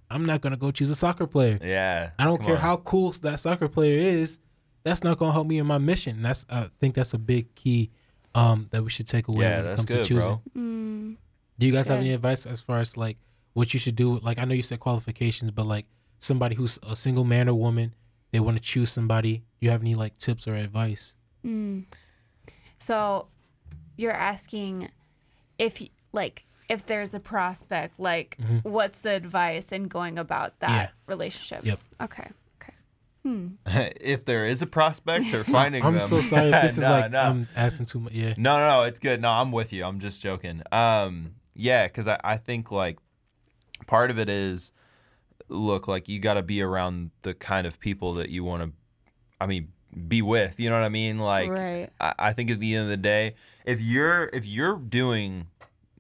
I'm 0.10 0.26
not 0.26 0.40
gonna 0.42 0.56
go 0.58 0.72
choose 0.72 0.90
a 0.90 0.96
soccer 0.96 1.28
player. 1.28 1.60
yeah. 1.62 2.12
I 2.20 2.24
don't 2.26 2.38
Come 2.38 2.46
care 2.46 2.56
on. 2.56 2.62
how 2.62 2.78
cool 2.78 3.12
that 3.24 3.40
soccer 3.40 3.68
player 3.68 4.00
is. 4.00 4.40
That's 4.84 5.04
not 5.04 5.18
gonna 5.18 5.32
help 5.34 5.48
me 5.48 5.58
in 5.58 5.66
my 5.66 5.78
mission. 5.78 6.22
That's 6.22 6.46
I 6.50 6.70
think 6.80 6.96
that's 6.96 7.14
a 7.14 7.18
big 7.18 7.54
key 7.56 7.90
um, 8.36 8.68
that 8.72 8.82
we 8.84 8.90
should 8.90 9.08
take 9.08 9.28
away 9.28 9.44
Yeah, 9.44 9.58
when 9.58 9.60
it 9.60 9.70
that's 9.76 9.86
comes 9.86 10.00
to 10.00 10.06
choosing. 10.06 10.30
bro. 10.54 10.62
Mm. 10.62 11.16
Do 11.60 11.66
you 11.68 11.72
guys 11.74 11.88
have 11.90 12.00
any 12.00 12.14
advice 12.14 12.46
as 12.46 12.62
far 12.62 12.80
as 12.80 12.96
like 12.96 13.18
what 13.54 13.74
you 13.74 13.80
should 13.80 13.96
do? 13.96 14.20
Like 14.20 14.40
I 14.40 14.46
know 14.46 14.54
you 14.54 14.64
said 14.64 14.80
qualifications, 14.80 15.52
but 15.52 15.66
like 15.66 15.86
somebody 16.24 16.56
who's 16.56 16.80
a 16.84 16.96
single 16.96 17.24
man 17.24 17.50
or 17.50 17.54
woman, 17.56 17.94
they 18.32 18.40
want 18.40 18.58
to 18.58 18.64
choose 18.64 18.92
somebody. 18.92 19.44
You 19.60 19.70
have 19.72 19.82
any 19.82 19.96
like 19.96 20.18
tips 20.18 20.48
or 20.48 20.56
advice? 20.56 21.16
Mm. 21.46 21.86
So 22.78 23.28
you're 23.98 24.12
asking 24.14 24.90
if 25.58 25.82
like 26.12 26.46
if 26.70 26.86
there's 26.86 27.14
a 27.14 27.20
prospect, 27.20 28.00
like 28.00 28.38
Mhm. 28.42 28.64
what's 28.64 29.00
the 29.00 29.12
advice 29.12 29.72
in 29.72 29.88
going 29.88 30.18
about 30.18 30.60
that 30.60 30.70
Yeah. 30.72 30.90
relationship? 31.08 31.66
Yep. 31.66 31.80
Okay. 32.02 32.30
Okay. 32.62 32.74
Hmm. 33.24 33.48
if 34.02 34.26
there 34.26 34.48
is 34.48 34.62
a 34.62 34.68
prospect 34.68 35.34
or 35.34 35.44
finding 35.58 35.84
I'm 35.84 35.94
them. 35.96 36.08
so 36.08 36.22
sorry. 36.22 36.48
if 36.50 36.62
This 36.62 36.72
is 36.78 36.84
No, 36.84 36.90
like 36.90 37.12
no. 37.12 37.20
I'm 37.20 37.48
asking 37.56 37.86
too 37.88 38.00
much. 38.00 38.14
Yeah. 38.14 38.34
No, 38.38 38.58
no, 38.58 38.68
no, 38.80 38.84
it's 38.84 39.00
good. 39.00 39.22
No, 39.22 39.30
I'm 39.30 39.52
with 39.52 39.74
you. 39.74 39.84
I'm 39.84 40.00
just 40.00 40.22
joking. 40.22 40.62
Um, 40.72 41.36
yeah, 41.54 41.86
because 41.88 42.08
I, 42.08 42.20
I 42.24 42.38
think 42.38 42.72
like 42.72 42.98
part 43.86 44.10
of 44.10 44.18
it 44.18 44.30
is, 44.30 44.72
look, 45.50 45.88
like 45.88 46.08
you 46.08 46.20
got 46.20 46.36
to 46.36 46.44
be 46.44 46.62
around 46.62 47.12
the 47.24 47.34
kind 47.34 47.66
of 47.68 47.80
people 47.80 48.14
that 48.14 48.30
you 48.30 48.44
want 48.44 48.64
to, 48.64 48.72
I 49.40 49.48
mean, 49.48 49.70
be 50.08 50.22
with. 50.22 50.60
You 50.60 50.70
know 50.70 50.78
what 50.80 50.86
I 50.86 50.90
mean? 50.90 51.20
Like, 51.20 51.52
right. 51.52 51.90
I, 52.00 52.14
I 52.20 52.34
think 52.34 52.50
at 52.52 52.60
the 52.60 52.76
end 52.76 52.84
of 52.86 52.90
the 52.90 52.98
day, 52.98 53.36
if 53.66 53.80
you're 53.82 54.30
if 54.34 54.46
you're 54.46 54.78
doing 54.78 55.48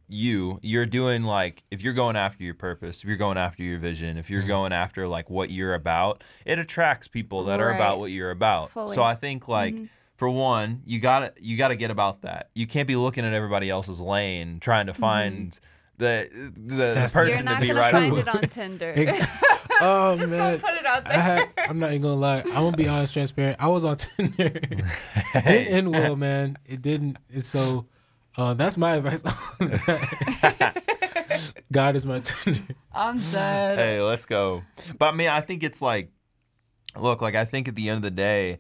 you, 0.10 0.60
you're 0.62 0.86
doing 0.86 1.24
like 1.24 1.64
if 1.72 1.82
you're 1.82 1.94
going 1.94 2.16
after 2.16 2.44
your 2.44 2.54
purpose, 2.54 3.02
if 3.04 3.08
you're 3.08 3.18
going 3.18 3.38
after 3.38 3.64
your 3.64 3.80
vision, 3.80 4.18
if 4.18 4.30
you're 4.30 4.44
Mhm. 4.44 4.48
going 4.48 4.74
after 4.74 5.08
like 5.08 5.30
what 5.30 5.50
you're 5.50 5.74
about, 5.74 6.24
it 6.46 6.60
attracts 6.60 7.08
people 7.08 7.46
that 7.46 7.60
are 7.60 7.72
about 7.74 8.00
what 8.00 8.12
you're 8.12 8.32
about. 8.32 8.72
Fully. 8.72 8.96
So 8.96 9.02
I 9.04 9.16
think 9.16 9.48
like 9.48 9.74
Mhm. 9.76 9.90
for 10.16 10.30
one, 10.30 10.82
you 10.86 11.00
gotta 11.00 11.34
you 11.40 11.58
gotta 11.58 11.76
get 11.76 11.90
about 11.90 12.22
that. 12.22 12.50
You 12.54 12.68
can't 12.68 12.88
be 12.88 12.96
looking 12.96 13.26
at 13.26 13.34
everybody 13.34 13.70
else's 13.70 14.00
lane 14.02 14.60
trying 14.60 14.86
to 14.88 14.94
find 14.94 15.54
the 15.54 15.60
the, 15.98 16.30
the 16.56 16.76
That's- 16.76 17.14
person 17.14 17.30
You're 17.30 17.38
to 17.40 17.44
not 17.44 17.62
be 17.62 17.68
gonna 17.68 17.80
right. 17.80 17.92
find 17.92 18.14
on- 18.14 18.20
it 18.20 18.28
on 18.28 18.42
Tinder. 18.42 18.94
Ex- 18.96 19.28
oh 19.82 20.16
Just 20.18 20.30
man. 20.30 20.40
gonna 20.40 20.58
put 20.58 20.74
it 20.80 20.86
out 20.86 21.08
I 21.08 21.14
had, 21.14 21.50
there. 21.56 21.70
I'm 21.70 21.80
not 21.80 21.90
even 21.92 22.02
gonna 22.02 22.16
lie. 22.16 22.40
I'm 22.42 22.46
gonna 22.54 22.78
be 22.78 22.88
honest, 22.88 23.14
transparent. 23.14 23.58
I 23.60 23.68
was 23.68 23.86
on 23.86 23.98
Tinder. 24.18 24.46
it 24.46 24.82
didn't 25.46 25.68
end 25.68 25.92
well, 25.92 26.16
man. 26.16 26.58
It 26.66 26.82
didn't. 26.82 27.18
And 27.32 27.44
so, 27.46 27.86
uh, 28.38 28.54
that's 28.56 28.78
my 28.78 28.96
advice. 28.96 29.24
on 29.60 29.70
that. 29.86 30.82
God 31.72 31.96
is 31.96 32.06
my 32.06 32.20
Tinder. 32.20 32.62
I'm 32.94 33.20
dead. 33.32 33.78
hey, 33.78 34.02
let's 34.02 34.26
go. 34.26 34.64
But 34.98 35.14
I 35.14 35.16
mean, 35.16 35.30
I 35.30 35.42
think 35.42 35.64
it's 35.64 35.82
like, 35.82 36.12
look, 37.00 37.22
like 37.22 37.36
I 37.36 37.46
think 37.46 37.68
at 37.68 37.76
the 37.76 37.90
end 37.90 37.98
of 37.98 38.04
the 38.04 38.12
day, 38.12 38.58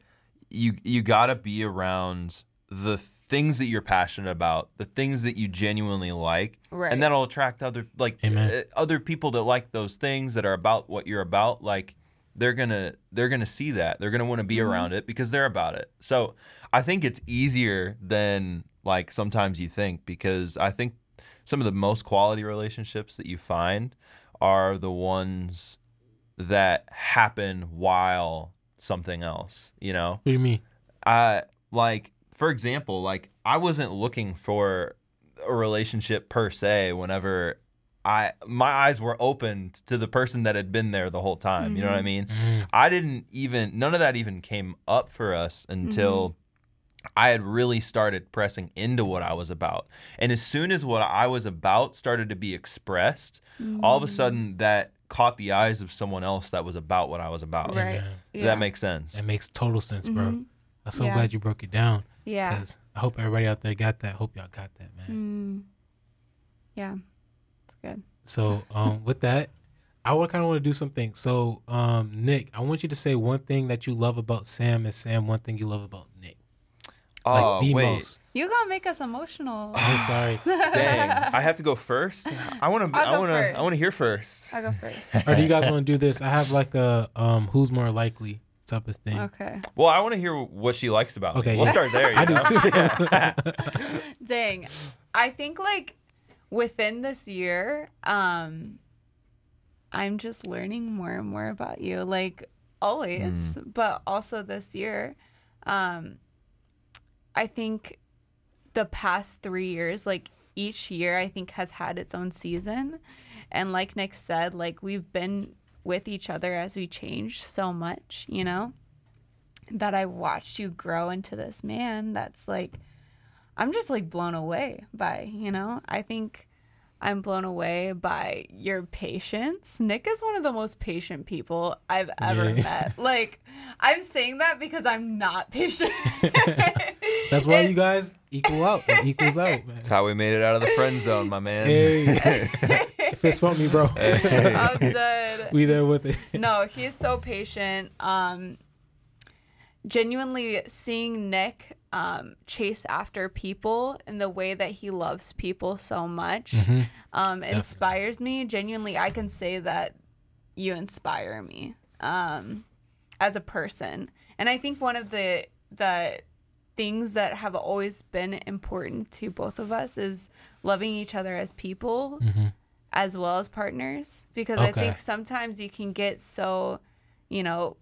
you 0.49 0.73
you 0.83 1.01
gotta 1.01 1.35
be 1.35 1.63
around 1.63 2.43
the 2.69 2.97
things 3.33 3.57
that 3.57 3.65
you're 3.65 3.81
passionate 3.81 4.29
about, 4.31 4.69
the 4.77 4.85
things 4.85 5.23
that 5.23 5.37
you 5.37 5.47
genuinely 5.47 6.11
like, 6.11 6.59
Right. 6.71 6.91
and 6.91 7.01
that'll 7.01 7.23
attract 7.23 7.63
other 7.63 7.85
like 7.97 8.17
Amen. 8.23 8.51
uh, 8.51 8.61
other 8.79 8.99
people 8.99 9.31
that 9.31 9.41
like 9.43 9.71
those 9.71 9.95
things 9.97 10.33
that 10.35 10.45
are 10.45 10.53
about 10.53 10.89
what 10.89 11.07
you're 11.07 11.21
about. 11.21 11.63
Like 11.63 11.95
they're 12.35 12.53
gonna 12.53 12.93
they're 13.11 13.29
gonna 13.29 13.45
see 13.45 13.71
that 13.71 13.99
they're 13.99 14.09
gonna 14.11 14.25
want 14.25 14.39
to 14.39 14.47
be 14.47 14.57
Mm-hmm. 14.57 14.69
around 14.71 14.93
it 14.93 15.05
because 15.07 15.31
they're 15.31 15.45
about 15.45 15.75
it. 15.75 15.91
So 15.99 16.35
I 16.71 16.81
think 16.81 17.03
it's 17.03 17.21
easier 17.27 17.97
than 18.01 18.63
like 18.83 19.11
sometimes 19.11 19.59
you 19.59 19.67
think 19.69 20.05
because 20.05 20.55
I 20.57 20.69
think 20.71 20.93
some 21.45 21.59
of 21.59 21.65
the 21.65 21.71
most 21.71 22.05
quality 22.05 22.43
relationships 22.43 23.17
that 23.17 23.25
you 23.25 23.37
find 23.37 23.95
are 24.41 24.77
the 24.77 24.91
ones 24.91 25.77
that 26.37 26.85
happen 26.91 27.63
while 27.71 28.53
something 28.79 29.21
else. 29.23 29.73
You 29.79 29.93
know, 29.93 30.11
What 30.13 30.21
do 30.25 30.31
you 30.31 30.39
mean? 30.39 30.61
I 31.05 31.43
like 31.71 32.12
for 32.33 32.49
example, 32.49 33.01
like 33.01 33.29
I 33.45 33.57
wasn't 33.57 33.91
looking 33.91 34.33
for 34.35 34.95
a 35.47 35.53
relationship 35.53 36.29
per 36.29 36.49
se 36.49 36.93
whenever 36.93 37.59
I 38.05 38.31
my 38.45 38.69
eyes 38.69 38.99
were 38.99 39.15
opened 39.19 39.75
to 39.87 39.97
the 39.97 40.07
person 40.07 40.43
that 40.43 40.55
had 40.55 40.71
been 40.71 40.91
there 40.91 41.09
the 41.09 41.21
whole 41.21 41.37
time. 41.37 41.75
You 41.75 41.83
know 41.83 41.89
what 41.89 41.97
I 41.99 42.01
mean? 42.01 42.25
Mm, 42.27 42.67
I 42.73 42.89
didn't 42.89 43.27
even 43.31 43.77
none 43.77 43.93
of 43.93 43.99
that 43.99 44.15
even 44.15 44.41
came 44.41 44.75
up 44.87 45.09
for 45.09 45.33
us 45.33 45.65
until 45.69 46.35
I 47.17 47.29
had 47.29 47.41
really 47.41 47.79
started 47.81 48.31
pressing 48.31 48.71
into 48.75 49.03
what 49.03 49.23
I 49.23 49.33
was 49.33 49.49
about. 49.49 49.87
And 50.17 50.31
as 50.31 50.41
soon 50.41 50.71
as 50.71 50.85
what 50.85 51.01
I 51.01 51.27
was 51.27 51.45
about 51.45 51.95
started 51.95 52.29
to 52.29 52.35
be 52.35 52.53
expressed, 52.53 53.41
all 53.81 53.97
of 53.97 54.03
a 54.03 54.07
sudden 54.07 54.57
that 54.57 54.91
caught 55.09 55.37
the 55.37 55.51
eyes 55.51 55.79
of 55.81 55.91
someone 55.91 56.23
else 56.23 56.49
that 56.51 56.65
was 56.65 56.75
about 56.75 57.09
what 57.09 57.19
I 57.21 57.29
was 57.29 57.43
about. 57.43 57.75
Right. 57.75 57.99
Amen. 57.99 58.03
Does 58.03 58.13
Yeah. 58.33 58.45
That 58.45 58.57
makes 58.57 58.79
sense. 58.79 59.13
That 59.13 59.25
makes 59.25 59.47
total 59.49 59.79
sense, 59.81 60.09
bro. 60.09 60.23
Mhm. 60.23 60.45
I'm 60.85 60.91
so 60.91 61.03
Yeah. 61.05 61.13
glad 61.13 61.33
you 61.33 61.39
broke 61.39 61.63
it 61.63 61.71
down. 61.71 62.03
Yeah. 62.25 62.55
Because 62.55 62.77
I 62.95 62.99
hope 62.99 63.19
everybody 63.19 63.47
out 63.47 63.61
there 63.61 63.73
got 63.73 63.99
that. 63.99 64.15
Hope 64.15 64.35
y'all 64.35 64.47
got 64.51 64.69
that, 64.75 64.89
man. 64.95 65.63
Mm. 65.65 65.73
Yeah. 66.75 66.95
It's 67.65 67.75
good. 67.81 68.03
So 68.23 68.63
um, 68.71 69.03
with 69.03 69.21
that, 69.21 69.49
I 70.05 70.13
would 70.13 70.29
kind 70.29 70.43
of 70.43 70.49
want 70.49 70.63
to 70.63 70.69
do 70.69 70.73
something. 70.73 71.13
So 71.13 71.61
um, 71.67 72.11
Nick, 72.13 72.49
I 72.53 72.61
want 72.61 72.83
you 72.83 72.89
to 72.89 72.95
say 72.95 73.15
one 73.15 73.39
thing 73.39 73.67
that 73.67 73.87
you 73.87 73.93
love 73.93 74.17
about 74.17 74.47
Sam, 74.47 74.85
and 74.85 74.93
Sam 74.93 75.27
one 75.27 75.39
thing 75.39 75.57
you 75.57 75.67
love 75.67 75.83
about 75.83 76.07
Nick. 76.21 76.37
Like 77.25 77.43
oh 77.43 77.61
the 77.61 77.73
wait, 77.73 77.95
most. 77.95 78.19
You 78.33 78.49
gotta 78.49 78.67
make 78.67 78.85
us 78.85 78.99
emotional. 78.99 79.71
I'm 79.75 79.99
sorry. 80.05 80.41
dang! 80.73 81.09
I 81.09 81.39
have 81.39 81.55
to 81.55 81.63
go 81.63 81.73
first. 81.73 82.35
I 82.61 82.67
want 82.67 82.91
to. 82.91 82.99
I'll 82.99 83.07
I 83.07 83.11
go 83.11 83.19
want 83.21 83.31
to. 83.31 83.37
first. 83.37 83.57
I 83.57 83.61
want 83.61 83.73
to 83.73 83.77
hear 83.77 83.91
first. 83.91 84.53
I'll 84.53 84.61
go 84.61 84.71
first. 84.73 85.27
or 85.27 85.35
do 85.35 85.41
you 85.41 85.47
guys 85.47 85.71
want 85.71 85.87
to 85.87 85.93
do 85.93 85.97
this? 85.97 86.21
I 86.21 86.27
have 86.27 86.51
like 86.51 86.75
a 86.75 87.09
um, 87.15 87.47
who's 87.47 87.71
more 87.71 87.91
likely 87.91 88.41
type 88.73 88.87
of 88.87 88.95
thing. 88.97 89.19
Okay. 89.19 89.59
Well, 89.75 89.87
I 89.87 89.99
want 90.01 90.13
to 90.13 90.19
hear 90.19 90.35
what 90.35 90.75
she 90.75 90.89
likes 90.89 91.17
about 91.17 91.35
Okay, 91.37 91.51
me. 91.51 91.57
We'll 91.57 91.65
yeah. 91.67 91.71
start 91.71 91.91
there. 91.91 92.11
you 92.13 92.17
I 92.17 92.25
do 92.25 93.99
too. 93.99 94.01
Dang. 94.25 94.67
I 95.13 95.29
think 95.29 95.59
like 95.59 95.95
within 96.49 97.01
this 97.01 97.27
year, 97.27 97.89
um, 98.03 98.79
I'm 99.91 100.17
just 100.17 100.47
learning 100.47 100.91
more 100.91 101.11
and 101.11 101.27
more 101.27 101.49
about 101.49 101.81
you. 101.81 102.03
Like 102.03 102.49
always, 102.81 103.57
but 103.65 104.01
also 104.05 104.41
this 104.43 104.75
year. 104.75 105.15
Um 105.65 106.17
I 107.35 107.47
think 107.47 107.99
the 108.73 108.85
past 108.85 109.39
three 109.41 109.67
years, 109.67 110.05
like 110.05 110.29
each 110.55 110.91
year 110.91 111.17
I 111.17 111.27
think 111.27 111.51
has 111.51 111.71
had 111.71 111.97
its 111.97 112.13
own 112.13 112.31
season. 112.31 112.99
And 113.51 113.71
like 113.71 113.95
Nick 113.95 114.13
said, 114.13 114.53
like 114.53 114.81
we've 114.83 115.11
been 115.13 115.55
with 115.83 116.07
each 116.07 116.29
other 116.29 116.53
as 116.53 116.75
we 116.75 116.87
change 116.87 117.43
so 117.43 117.73
much, 117.73 118.25
you 118.29 118.43
know? 118.43 118.73
That 119.71 119.93
I 119.93 120.05
watched 120.05 120.59
you 120.59 120.69
grow 120.69 121.09
into 121.09 121.35
this 121.35 121.63
man 121.63 122.13
that's 122.13 122.47
like 122.47 122.73
I'm 123.55 123.71
just 123.71 123.89
like 123.89 124.09
blown 124.09 124.33
away 124.33 124.83
by, 124.93 125.29
you 125.31 125.51
know? 125.51 125.81
I 125.87 126.01
think 126.01 126.47
I'm 126.99 127.21
blown 127.21 127.43
away 127.43 127.91
by 127.91 128.45
your 128.49 128.83
patience. 128.83 129.79
Nick 129.79 130.07
is 130.07 130.21
one 130.21 130.35
of 130.37 130.43
the 130.43 130.53
most 130.53 130.79
patient 130.79 131.25
people 131.25 131.75
I've 131.89 132.09
ever 132.21 132.49
Yeah. 132.49 132.63
met. 132.63 132.93
Like, 132.97 133.41
I'm 133.79 134.01
saying 134.03 134.37
that 134.37 134.57
because 134.59 134.85
I'm 134.85 135.17
not 135.17 135.51
patient. 135.51 135.91
That's 137.29 137.45
why 137.45 137.61
you 137.61 137.73
guys 137.73 138.15
equal 138.31 138.63
out. 138.63 138.83
It 138.87 139.05
equals 139.05 139.37
out, 139.37 139.49
man. 139.67 139.75
That's 139.75 139.87
how 139.89 140.05
we 140.05 140.13
made 140.13 140.33
it 140.33 140.41
out 140.41 140.55
of 140.55 140.61
the 140.61 140.67
friend 140.69 140.99
zone, 140.99 141.27
my 141.29 141.39
man. 141.39 141.65
Hey, 141.67 142.47
fist 143.23 143.39
bump 143.39 143.57
me, 143.57 143.69
bro. 143.69 143.85
I'm 143.85 144.77
dead. 144.79 145.47
we 145.53 145.63
there 145.63 145.85
with 145.85 146.05
it. 146.05 146.17
no, 146.33 146.67
he's 146.69 146.93
so 146.93 147.17
patient. 147.17 147.93
Um, 148.01 148.57
genuinely 149.87 150.61
seeing 150.67 151.29
Nick 151.29 151.77
um, 151.93 152.35
chase 152.47 152.85
after 152.89 153.29
people 153.29 153.97
in 154.05 154.17
the 154.17 154.27
way 154.27 154.55
that 154.55 154.71
he 154.71 154.91
loves 154.91 155.31
people 155.31 155.77
so 155.77 156.05
much 156.05 156.53
um, 157.13 157.43
inspires 157.43 158.19
me. 158.19 158.43
Genuinely, 158.43 158.97
I 158.97 159.09
can 159.09 159.29
say 159.29 159.57
that 159.57 159.95
you 160.55 160.73
inspire 160.73 161.41
me 161.41 161.75
um, 162.01 162.65
as 163.21 163.37
a 163.37 163.41
person, 163.41 164.11
and 164.37 164.49
I 164.49 164.57
think 164.57 164.81
one 164.81 164.97
of 164.97 165.11
the 165.11 165.45
the 165.71 166.19
things 166.75 167.13
that 167.13 167.35
have 167.35 167.55
always 167.55 168.01
been 168.01 168.33
important 168.47 169.11
to 169.11 169.29
both 169.31 169.59
of 169.59 169.71
us 169.71 169.97
is 169.97 170.29
loving 170.61 170.93
each 170.93 171.15
other 171.15 171.37
as 171.37 171.53
people 171.53 172.19
as 172.93 173.17
well 173.17 173.39
as 173.39 173.47
partners 173.47 174.25
because 174.33 174.59
I 174.59 174.71
think 174.71 174.97
sometimes 174.97 175.59
you 175.59 175.69
can 175.69 175.93
get 175.93 176.21
so, 176.21 176.79
you 177.29 177.43
know, 177.43 177.77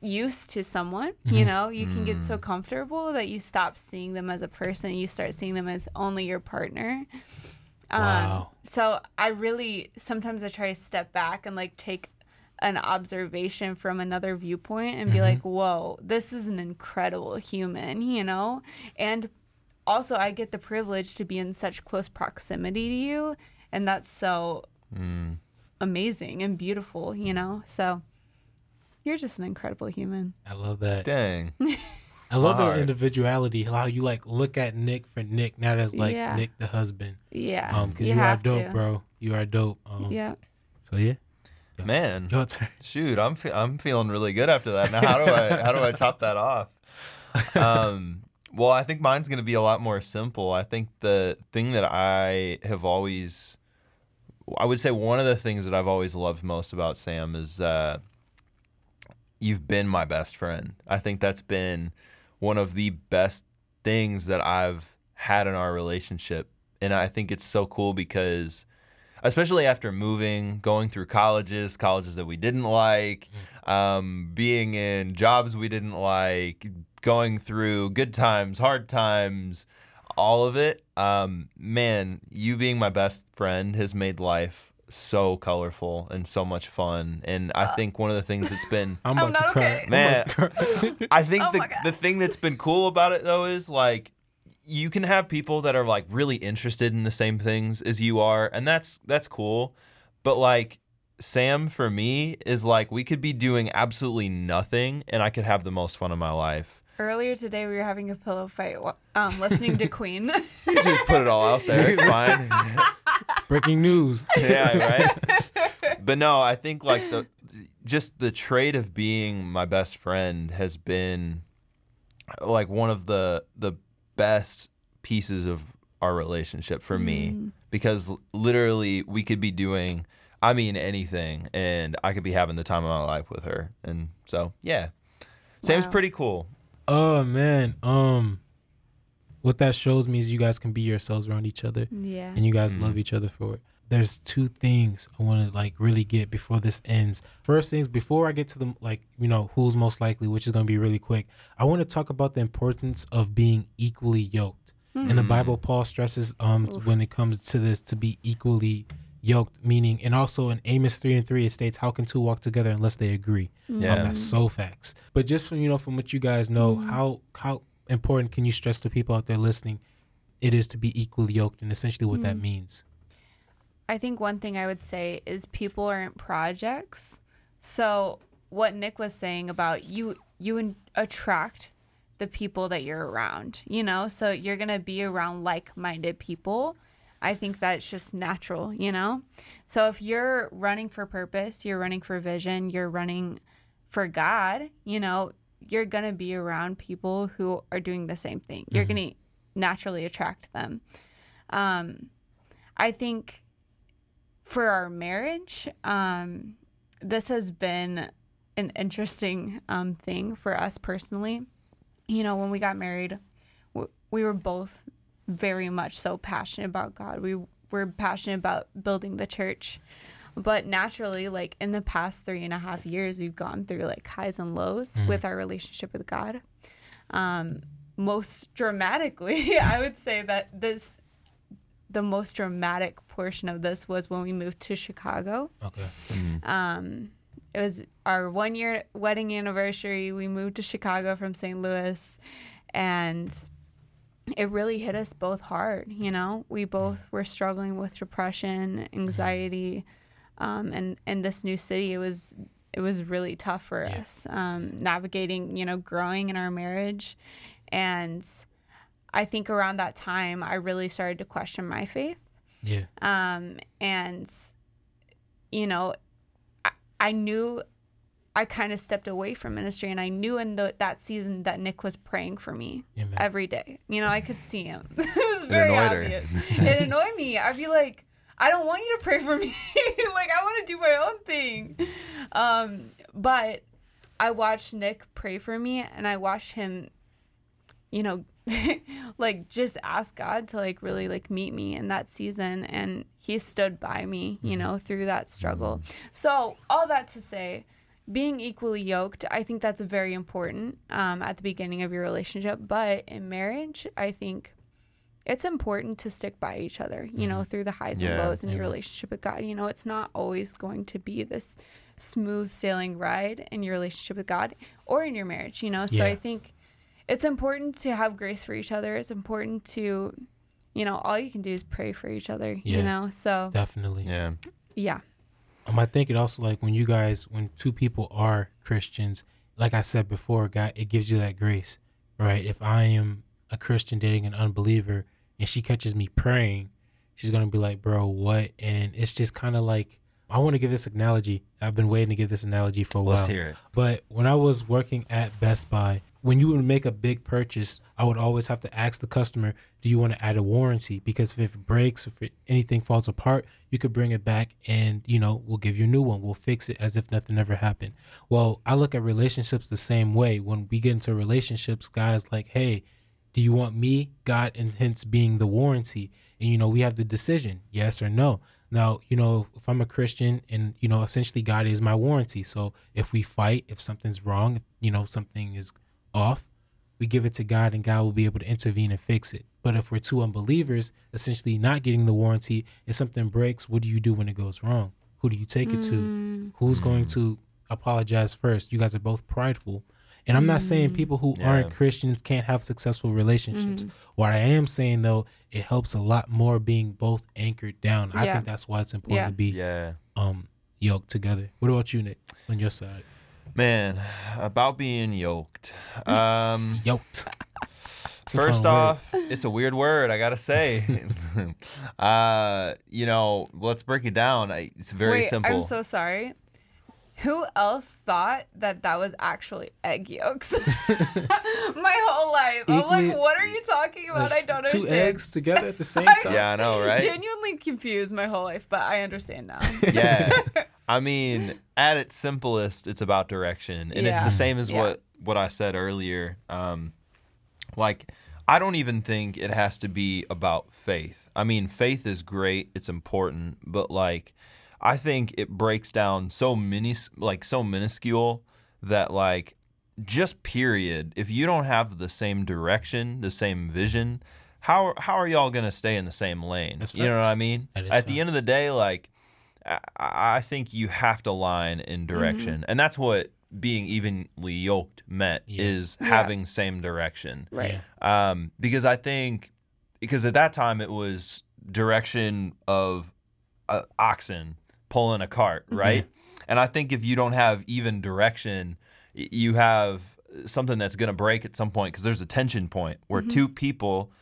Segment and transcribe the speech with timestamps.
[0.00, 1.46] used to someone, you mm-hmm.
[1.46, 2.40] know, you can get so mm.
[2.40, 6.26] comfortable that you stop seeing them as a person you start seeing them as only
[6.26, 7.06] your partner.
[7.90, 8.50] Um, Wow.
[8.64, 12.10] So I really sometimes I try to step back and like take
[12.60, 15.26] an observation from another viewpoint and be mm-hmm.
[15.26, 18.62] like, whoa, this is an incredible human, you know?
[18.96, 19.28] And
[19.86, 23.36] also, I get the privilege to be in such close proximity to you.
[23.72, 24.64] And that's so
[25.80, 27.62] amazing and beautiful, you know?
[27.66, 28.02] So
[29.04, 30.34] you're just an incredible human.
[30.46, 31.04] I love that.
[31.04, 31.52] Dang.
[32.30, 33.62] I love My the individuality.
[33.62, 36.34] How you like look at Nick for Nick, not as like Yeah.
[36.34, 37.16] Nick the husband.
[37.30, 37.70] Yeah.
[37.72, 38.70] Um, because you, are have dope, to.
[38.72, 39.02] bro.
[39.20, 39.78] You are dope.
[39.86, 40.34] Um, Yeah.
[40.90, 41.14] So yeah.
[41.78, 42.22] Your Man.
[42.22, 42.30] turn.
[42.38, 42.68] your turn.
[42.80, 44.90] Shoot, I'm fe- I'm feeling really good after that.
[44.90, 46.68] Now, how do I how do I top that off?
[47.54, 48.22] Um,
[48.54, 50.52] well, I think mine's going to be a lot more simple.
[50.52, 53.56] I think the thing that I have always,
[54.56, 57.60] I would say one of the things that I've always loved most about Sam is
[57.60, 57.98] uh,
[59.40, 60.74] you've been my best friend.
[60.86, 61.92] I think that's been
[62.38, 63.44] one of the best
[63.84, 66.48] things that I've had in our relationship,
[66.80, 68.64] and I think it's so cool because
[69.22, 73.28] especially after moving, going through colleges, colleges that we didn't like,
[73.64, 76.66] um, being in jobs we didn't like,
[77.06, 79.64] going through good times, hard times,
[80.16, 80.82] all of it.
[80.96, 86.66] Um, man, you being my best friend has made life so colorful and so much
[86.66, 87.22] fun.
[87.24, 89.64] And I think one of the things that's been I'm I'm about to cry.
[89.64, 89.82] okay.
[89.84, 90.12] I'm Man.
[90.14, 90.34] about to
[90.96, 91.06] cry.
[91.12, 94.10] I think Oh the the thing that's been cool about it though is like
[94.66, 98.18] you can have people that are like really interested in the same things as you
[98.18, 99.76] are, and that's that's cool.
[100.24, 100.80] But like
[101.20, 105.62] Sam for me is like we could be doing absolutely nothing, and I could have
[105.62, 106.82] the most fun of my life.
[106.98, 108.76] Earlier today, we were having a pillow fight,
[109.14, 110.30] um, listening to Queen.
[110.66, 111.90] You just put it all out there.
[111.90, 112.50] It's fine.
[113.48, 114.26] Breaking news.
[114.36, 116.04] yeah, right.
[116.04, 117.26] But no, I think like the
[117.84, 121.42] just the trait of being my best friend has been
[122.40, 123.72] like one of the the
[124.16, 124.70] best
[125.02, 125.64] pieces of
[126.02, 130.06] our relationship for me because literally we could be doing
[130.42, 133.70] I mean anything and I could be having the time of my life with her.
[133.84, 134.88] And so, yeah.
[135.62, 135.90] Sam's Wow.
[135.90, 136.46] pretty cool.
[136.88, 137.76] Oh man.
[137.82, 138.40] Um,
[139.42, 142.32] what that shows me is you guys can be yourselves around each other, yeah.
[142.34, 143.60] and you guys love each other for it.
[143.88, 147.22] There's two things I want to like really get before this ends.
[147.42, 150.52] First things before I get to the like you know who's most likely, which is
[150.52, 151.28] going to be really quick.
[151.56, 154.72] I want to talk about the importance of being equally yoked.
[154.96, 158.86] In the Bible, Paul stresses um when it comes to this to be equally
[159.26, 162.40] yoked, meaning and also in Amos three and three it states, "How can two walk
[162.40, 163.96] together unless they agree?" Yeah.
[163.96, 164.94] Um, that's so facts.
[165.12, 168.52] But just from you know from what you guys know, how how important can you
[168.52, 169.80] stress to people out there listening?
[170.40, 172.84] It is to be equally yoked, and essentially what that means.
[173.88, 177.20] I think one thing I would say is people aren't projects.
[177.60, 181.70] So what Nick was saying about you you in- attract
[182.18, 184.08] the people that you're around, you know?
[184.08, 186.76] So you're going to be around like-minded people.
[187.22, 189.22] I think that's just natural, you know?
[189.66, 193.40] So if you're running for purpose, you're running for vision, you're running
[193.88, 198.40] for God, you know, you're going to be around people who are doing the same
[198.40, 198.66] thing.
[198.70, 199.16] You're going to
[199.54, 200.80] naturally attract them.
[201.50, 202.10] Um,
[202.76, 203.42] I think
[204.44, 206.54] for our marriage, um,
[207.00, 208.10] this has been
[208.56, 211.42] an interesting um, thing for us personally.
[212.06, 213.18] You know, when we got married,
[214.10, 214.82] we were both
[215.28, 217.20] very much so passionate about God.
[217.20, 217.36] We
[217.70, 219.80] were passionate about building the church.
[220.36, 224.06] But naturally, like in the past three and a half years, we've gone through like
[224.06, 226.42] highs and lows with our relationship with God.
[227.10, 227.62] Um,
[227.96, 230.92] most dramatically, I would say that this,
[231.88, 235.50] the most dramatic portion of this was when we moved to Chicago.
[235.64, 235.86] Okay.
[236.42, 237.12] Um,
[237.54, 240.12] it was our one year wedding anniversary.
[240.12, 241.60] We moved to Chicago from St.
[241.62, 242.18] Louis,
[242.74, 243.34] and
[244.36, 245.92] it really hit us both hard.
[245.92, 249.84] You know, we both were struggling with depression, anxiety,
[250.38, 252.34] um, and in this new city, it was
[252.72, 254.00] it was really tough for Yeah.
[254.00, 255.56] us um, navigating.
[255.56, 257.16] You know, growing in our marriage,
[257.68, 258.26] and
[259.14, 262.18] I think around that time, I really started to question my faith
[262.62, 262.84] Yeah.
[263.00, 264.30] um, and
[265.52, 265.94] you know
[266.64, 267.62] I, I knew
[268.36, 271.58] i kind of stepped away from ministry and i knew in the, that season that
[271.58, 273.14] nick was praying for me Amen.
[273.16, 273.80] every day.
[273.88, 274.88] You know i could see him.
[274.98, 276.02] It was very annoyed her.
[276.04, 276.24] obvious.
[276.50, 277.38] It annoyed me.
[277.38, 278.04] I'd be like
[278.38, 279.54] i don't want you to pray for me.
[280.14, 281.78] Like i want to do my own thing.
[282.32, 283.62] Um, but
[284.20, 286.88] i watched nick pray for me and i watched him
[287.90, 288.24] you know
[289.18, 293.38] like just ask god to like really like meet me in that season and he
[293.38, 295.82] stood by me you know through that struggle.
[296.12, 297.66] So all that to say
[298.10, 302.58] being equally yoked i think that's very important um, at the beginning of your relationship
[302.62, 304.54] but in marriage i think
[305.24, 308.50] it's important to stick by each other you know through the highs and lows in
[308.50, 311.56] your relationship with god you know it's not always going to be this
[311.96, 315.96] smooth sailing ride in your relationship with god or in your marriage you know so
[315.96, 316.04] Yeah.
[316.06, 316.52] i think
[317.08, 318.96] it's important to have grace for each other.
[318.96, 320.12] It's important to,
[320.74, 322.78] you know, all you can do is pray for each other, Yeah.
[322.78, 323.10] you know?
[323.12, 324.02] So, Definitely.
[324.08, 324.32] Yeah.
[324.74, 325.00] yeah.
[325.66, 329.24] Um, I think it also like when you guys, when two people are Christians,
[329.56, 331.78] like I said before, God, it gives you that grace,
[332.18, 332.44] right?
[332.44, 335.06] If I am a Christian dating an unbeliever
[335.38, 336.70] and she catches me praying,
[337.14, 340.58] she's gonna be like, "Bro, what?" And it's just kind of like I want to
[340.58, 341.42] give this analogy.
[341.60, 343.16] I've been waiting to give this analogy for a while.
[343.16, 343.56] Let's hear it.
[343.72, 347.78] But when I was working at Best Buy, when you would make a big purchase,
[347.96, 350.98] I would always have to ask the customer, "Do you want to add a warranty?"
[350.98, 355.02] Because if it breaks, if it, anything falls apart, you could bring it back, and
[355.06, 356.22] you know we'll give you a new one.
[356.22, 357.94] We'll fix it as if nothing ever happened.
[358.28, 360.40] Well, I look at relationships the same way.
[360.40, 362.82] When we get into relationships, guys like, "Hey,
[363.32, 366.10] do you want me, God, and hence being the warranty?"
[366.40, 368.40] And you know we have the decision, yes or no.
[368.68, 372.42] Now, you know, if I'm a Christian and, you know, essentially God is my warranty.
[372.42, 375.72] So if we fight, if something's wrong, you know, something is
[376.16, 376.46] off,
[376.98, 379.44] we give it to God and God will be able to intervene and fix it.
[379.62, 383.88] But if we're two unbelievers, essentially not getting the warranty, if something breaks, what do
[383.88, 384.92] you do when it goes wrong?
[385.18, 385.92] Who do you take it to?
[385.92, 386.52] Mm.
[386.56, 387.12] Who's going mm.
[387.12, 388.72] to apologize first?
[388.72, 389.82] You guys are both prideful.
[390.26, 390.94] And I'm not saying mm.
[390.94, 391.48] people who Yeah.
[391.48, 393.84] aren't Christians can't have successful relationships.
[393.84, 393.96] Mm-hmm.
[394.14, 398.12] What I am saying though, it helps a lot more being both anchored down.
[398.14, 399.26] I think that's why it's important Yeah.
[399.26, 399.92] to be Yeah.
[400.16, 400.48] um
[400.80, 401.50] yoked together.
[401.58, 403.04] What about you, Nick, on your side?
[403.56, 403.98] Man,
[404.38, 405.72] about being yoked.
[406.06, 407.26] Um, Yoked.
[408.28, 408.78] First fun word.
[408.78, 410.84] off, it's a weird word, I gotta say.
[411.98, 414.50] uh, you know, let's break it down.
[414.52, 415.56] I, it's very Wait, simple.
[415.56, 416.34] I'm so sorry.
[417.20, 420.52] Who else thought that that was actually egg yolks?
[420.88, 422.64] My whole life.
[422.68, 424.32] I'm Equally- like, what are you talking about?
[424.32, 425.00] I don't two understand.
[425.00, 426.34] eggs together at the same I time.
[426.34, 427.00] yeah, I know, right?
[427.00, 429.60] Genuinely confused my whole life, but I understand now.
[429.92, 430.30] yeah.
[430.88, 434.78] I mean, at its simplest, it's about direction, and it's the same as Yeah.
[434.82, 436.36] what what I said earlier.
[436.48, 436.92] Um,
[437.76, 438.12] like,
[438.46, 441.28] I don't even think it has to be about faith.
[441.34, 444.34] I mean, faith is great; it's important, but like,
[444.80, 448.44] I think it breaks down so many, like, so minuscule
[448.82, 449.56] that like,
[450.00, 451.12] just period.
[451.16, 454.22] If you don't have the same direction, the same vision.
[454.60, 456.80] How, how are y'all gonna stay in the same lane?
[456.80, 457.68] That's you know what I mean?
[457.74, 459.10] That is At the end of the day, like
[459.66, 465.02] I, I think you have to line in direction, and that's what being evenly yoked
[465.06, 465.62] meant Yeah.
[465.64, 466.08] is Yeah.
[466.08, 467.48] having same direction.
[467.50, 467.80] right.
[468.02, 469.52] Um, because I think
[470.00, 473.12] because at that time it was direction of
[473.68, 474.56] uh, oxen
[474.88, 476.06] pulling a cart, right?
[476.48, 478.76] And I think if you don't have even direction,
[479.14, 480.02] you have
[480.44, 483.48] something that's going to break at some point because there's a tension point where two
[483.48, 484.12] people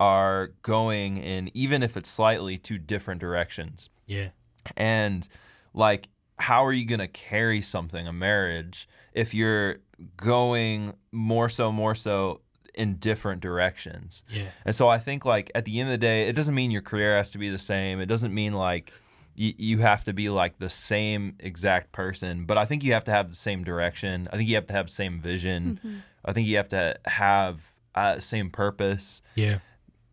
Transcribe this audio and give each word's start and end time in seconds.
are 0.00 0.48
going 0.62 1.16
in, 1.18 1.50
even 1.54 1.82
if 1.82 1.96
it's 1.96 2.10
slightly, 2.10 2.58
two 2.58 2.76
different 2.78 3.20
directions 3.20 3.88
Yeah. 4.06 4.28
And 4.76 5.28
like 5.74 6.08
how 6.38 6.64
are 6.64 6.72
you 6.72 6.86
going 6.86 7.00
to 7.00 7.08
carry 7.08 7.60
something 7.60 8.06
a 8.08 8.12
marriage 8.12 8.88
if 9.12 9.34
you're 9.34 9.76
going 10.16 10.94
more 11.12 11.48
so 11.48 11.70
more 11.70 11.94
so 11.94 12.40
in 12.74 12.94
different 12.96 13.40
directions? 13.42 14.24
Yeah. 14.30 14.46
and 14.64 14.74
so 14.74 14.88
i 14.88 14.98
think 14.98 15.24
like 15.24 15.50
at 15.54 15.64
the 15.64 15.80
end 15.80 15.88
of 15.88 15.92
the 15.92 15.98
day 15.98 16.28
it 16.28 16.34
doesn't 16.34 16.54
mean 16.54 16.70
your 16.70 16.82
career 16.82 17.16
has 17.16 17.30
to 17.32 17.38
be 17.38 17.50
the 17.50 17.58
same. 17.58 18.00
It 18.00 18.06
doesn't 18.06 18.32
mean 18.32 18.54
like 18.54 18.92
you, 19.34 19.52
you 19.58 19.78
have 19.78 20.02
to 20.04 20.12
be 20.12 20.28
like 20.28 20.58
the 20.58 20.70
same 20.70 21.36
exact 21.40 21.92
person 21.92 22.44
but 22.44 22.58
i 22.58 22.64
think 22.64 22.82
you 22.82 22.92
have 22.92 23.04
to 23.04 23.10
have 23.12 23.30
the 23.30 23.36
same 23.36 23.64
direction. 23.64 24.28
I 24.32 24.36
think 24.36 24.48
you 24.48 24.54
have 24.56 24.66
to 24.68 24.72
have 24.72 24.86
the 24.86 24.92
same 24.92 25.18
vision. 25.20 26.02
I 26.24 26.32
think 26.32 26.46
you 26.48 26.56
have 26.56 26.68
to 26.68 26.98
have 27.06 27.74
uh, 27.94 28.20
same 28.20 28.50
purpose. 28.50 29.20
Yeah. 29.34 29.58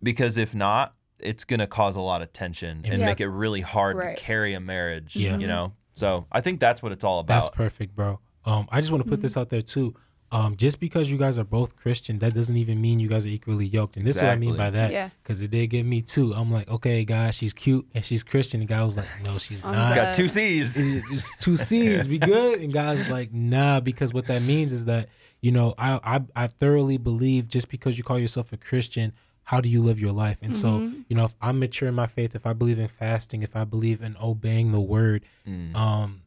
because 0.02 0.36
if 0.38 0.56
not, 0.56 0.94
it's 1.20 1.44
going 1.44 1.60
to 1.60 1.68
cause 1.68 1.96
a 1.96 2.02
lot 2.02 2.22
of 2.22 2.32
tension 2.34 2.82
and 2.86 3.00
Yeah. 3.00 3.06
make 3.06 3.20
it 3.22 3.28
really 3.28 3.62
hard 3.62 3.98
Right. 3.98 4.18
to 4.18 4.24
carry 4.24 4.54
a 4.54 4.60
marriage. 4.60 5.16
Yeah. 5.16 5.38
You 5.38 5.48
know, 5.48 5.74
so 5.94 6.28
I 6.32 6.42
think 6.42 6.60
that's 6.60 6.82
what 6.84 6.92
it's 6.92 7.04
all 7.04 7.20
about. 7.20 7.34
That's 7.34 7.50
perfect, 7.50 7.96
bro. 7.96 8.20
Um, 8.46 8.68
I 8.72 8.80
just 8.82 8.92
want 8.92 9.04
to 9.04 9.10
put 9.10 9.22
this 9.22 9.36
out 9.36 9.50
there 9.50 9.62
too. 9.62 9.96
Um, 10.30 10.58
just 10.58 10.82
because 10.82 11.10
you 11.10 11.18
guys 11.18 11.38
are 11.38 11.46
both 11.46 11.78
Christian, 11.78 12.20
that 12.20 12.34
doesn't 12.34 12.58
even 12.58 12.82
mean 12.82 13.00
you 13.00 13.08
guys 13.08 13.26
are 13.26 13.30
equally 13.30 13.66
yoked. 13.66 13.96
And 13.96 14.06
this 14.06 14.18
is 14.18 14.22
what 14.22 14.30
I 14.32 14.36
mean 14.36 14.58
by 14.58 14.68
Exactly. 14.68 14.80
that. 14.80 14.92
Yeah. 14.92 15.10
Because 15.24 15.40
it 15.42 15.52
did 15.52 15.68
get 15.68 15.86
me 15.86 16.02
too. 16.02 16.34
I'm 16.34 16.52
like, 16.52 16.68
okay, 16.70 17.06
guys, 17.06 17.36
she's 17.36 17.54
cute 17.54 17.88
and 17.96 18.04
she's 18.04 18.24
Christian. 18.24 18.60
And 18.60 18.68
guy 18.70 18.84
was 18.84 18.98
like, 18.98 19.08
no, 19.24 19.38
she's 19.38 19.64
I'm 19.64 19.74
not. 19.74 19.90
dead. 19.90 19.96
Got 19.96 20.16
two 20.16 20.28
C's. 20.28 20.78
It- 20.78 21.04
it's 21.12 21.38
two 21.38 21.56
C's. 21.56 22.10
We 22.10 22.20
good? 22.20 22.60
And 22.62 22.74
guys 22.74 23.08
like, 23.10 23.32
nah, 23.34 23.80
because 23.80 24.14
what 24.14 24.28
that 24.28 24.42
means 24.42 24.74
is 24.74 24.86
that 24.86 25.08
you 25.40 25.52
know, 25.52 25.74
I 25.78 26.00
I, 26.04 26.44
I 26.44 26.48
thoroughly 26.48 26.98
believe 26.98 27.48
just 27.48 27.70
because 27.70 27.98
you 27.98 28.04
call 28.04 28.20
yourself 28.20 28.52
a 28.52 28.58
Christian, 28.58 29.14
how 29.52 29.62
do 29.62 29.70
you 29.70 29.82
live 29.82 29.98
your 30.00 30.12
life? 30.12 30.38
And 30.42 30.54
so, 30.54 30.92
you 31.08 31.16
know, 31.16 31.24
if 31.26 31.34
I'm 31.42 31.58
mature 31.60 31.88
in 31.88 31.96
my 31.96 32.08
faith, 32.08 32.36
if 32.36 32.46
I 32.46 32.52
believe 32.52 32.80
in 32.80 32.90
fasting, 32.90 33.44
if 33.44 33.56
I 33.56 33.64
believe 33.64 34.02
in 34.02 34.16
obeying 34.22 34.72
the 34.74 34.82
word, 34.82 35.24
Mm. 35.48 35.74
um, 35.74 36.22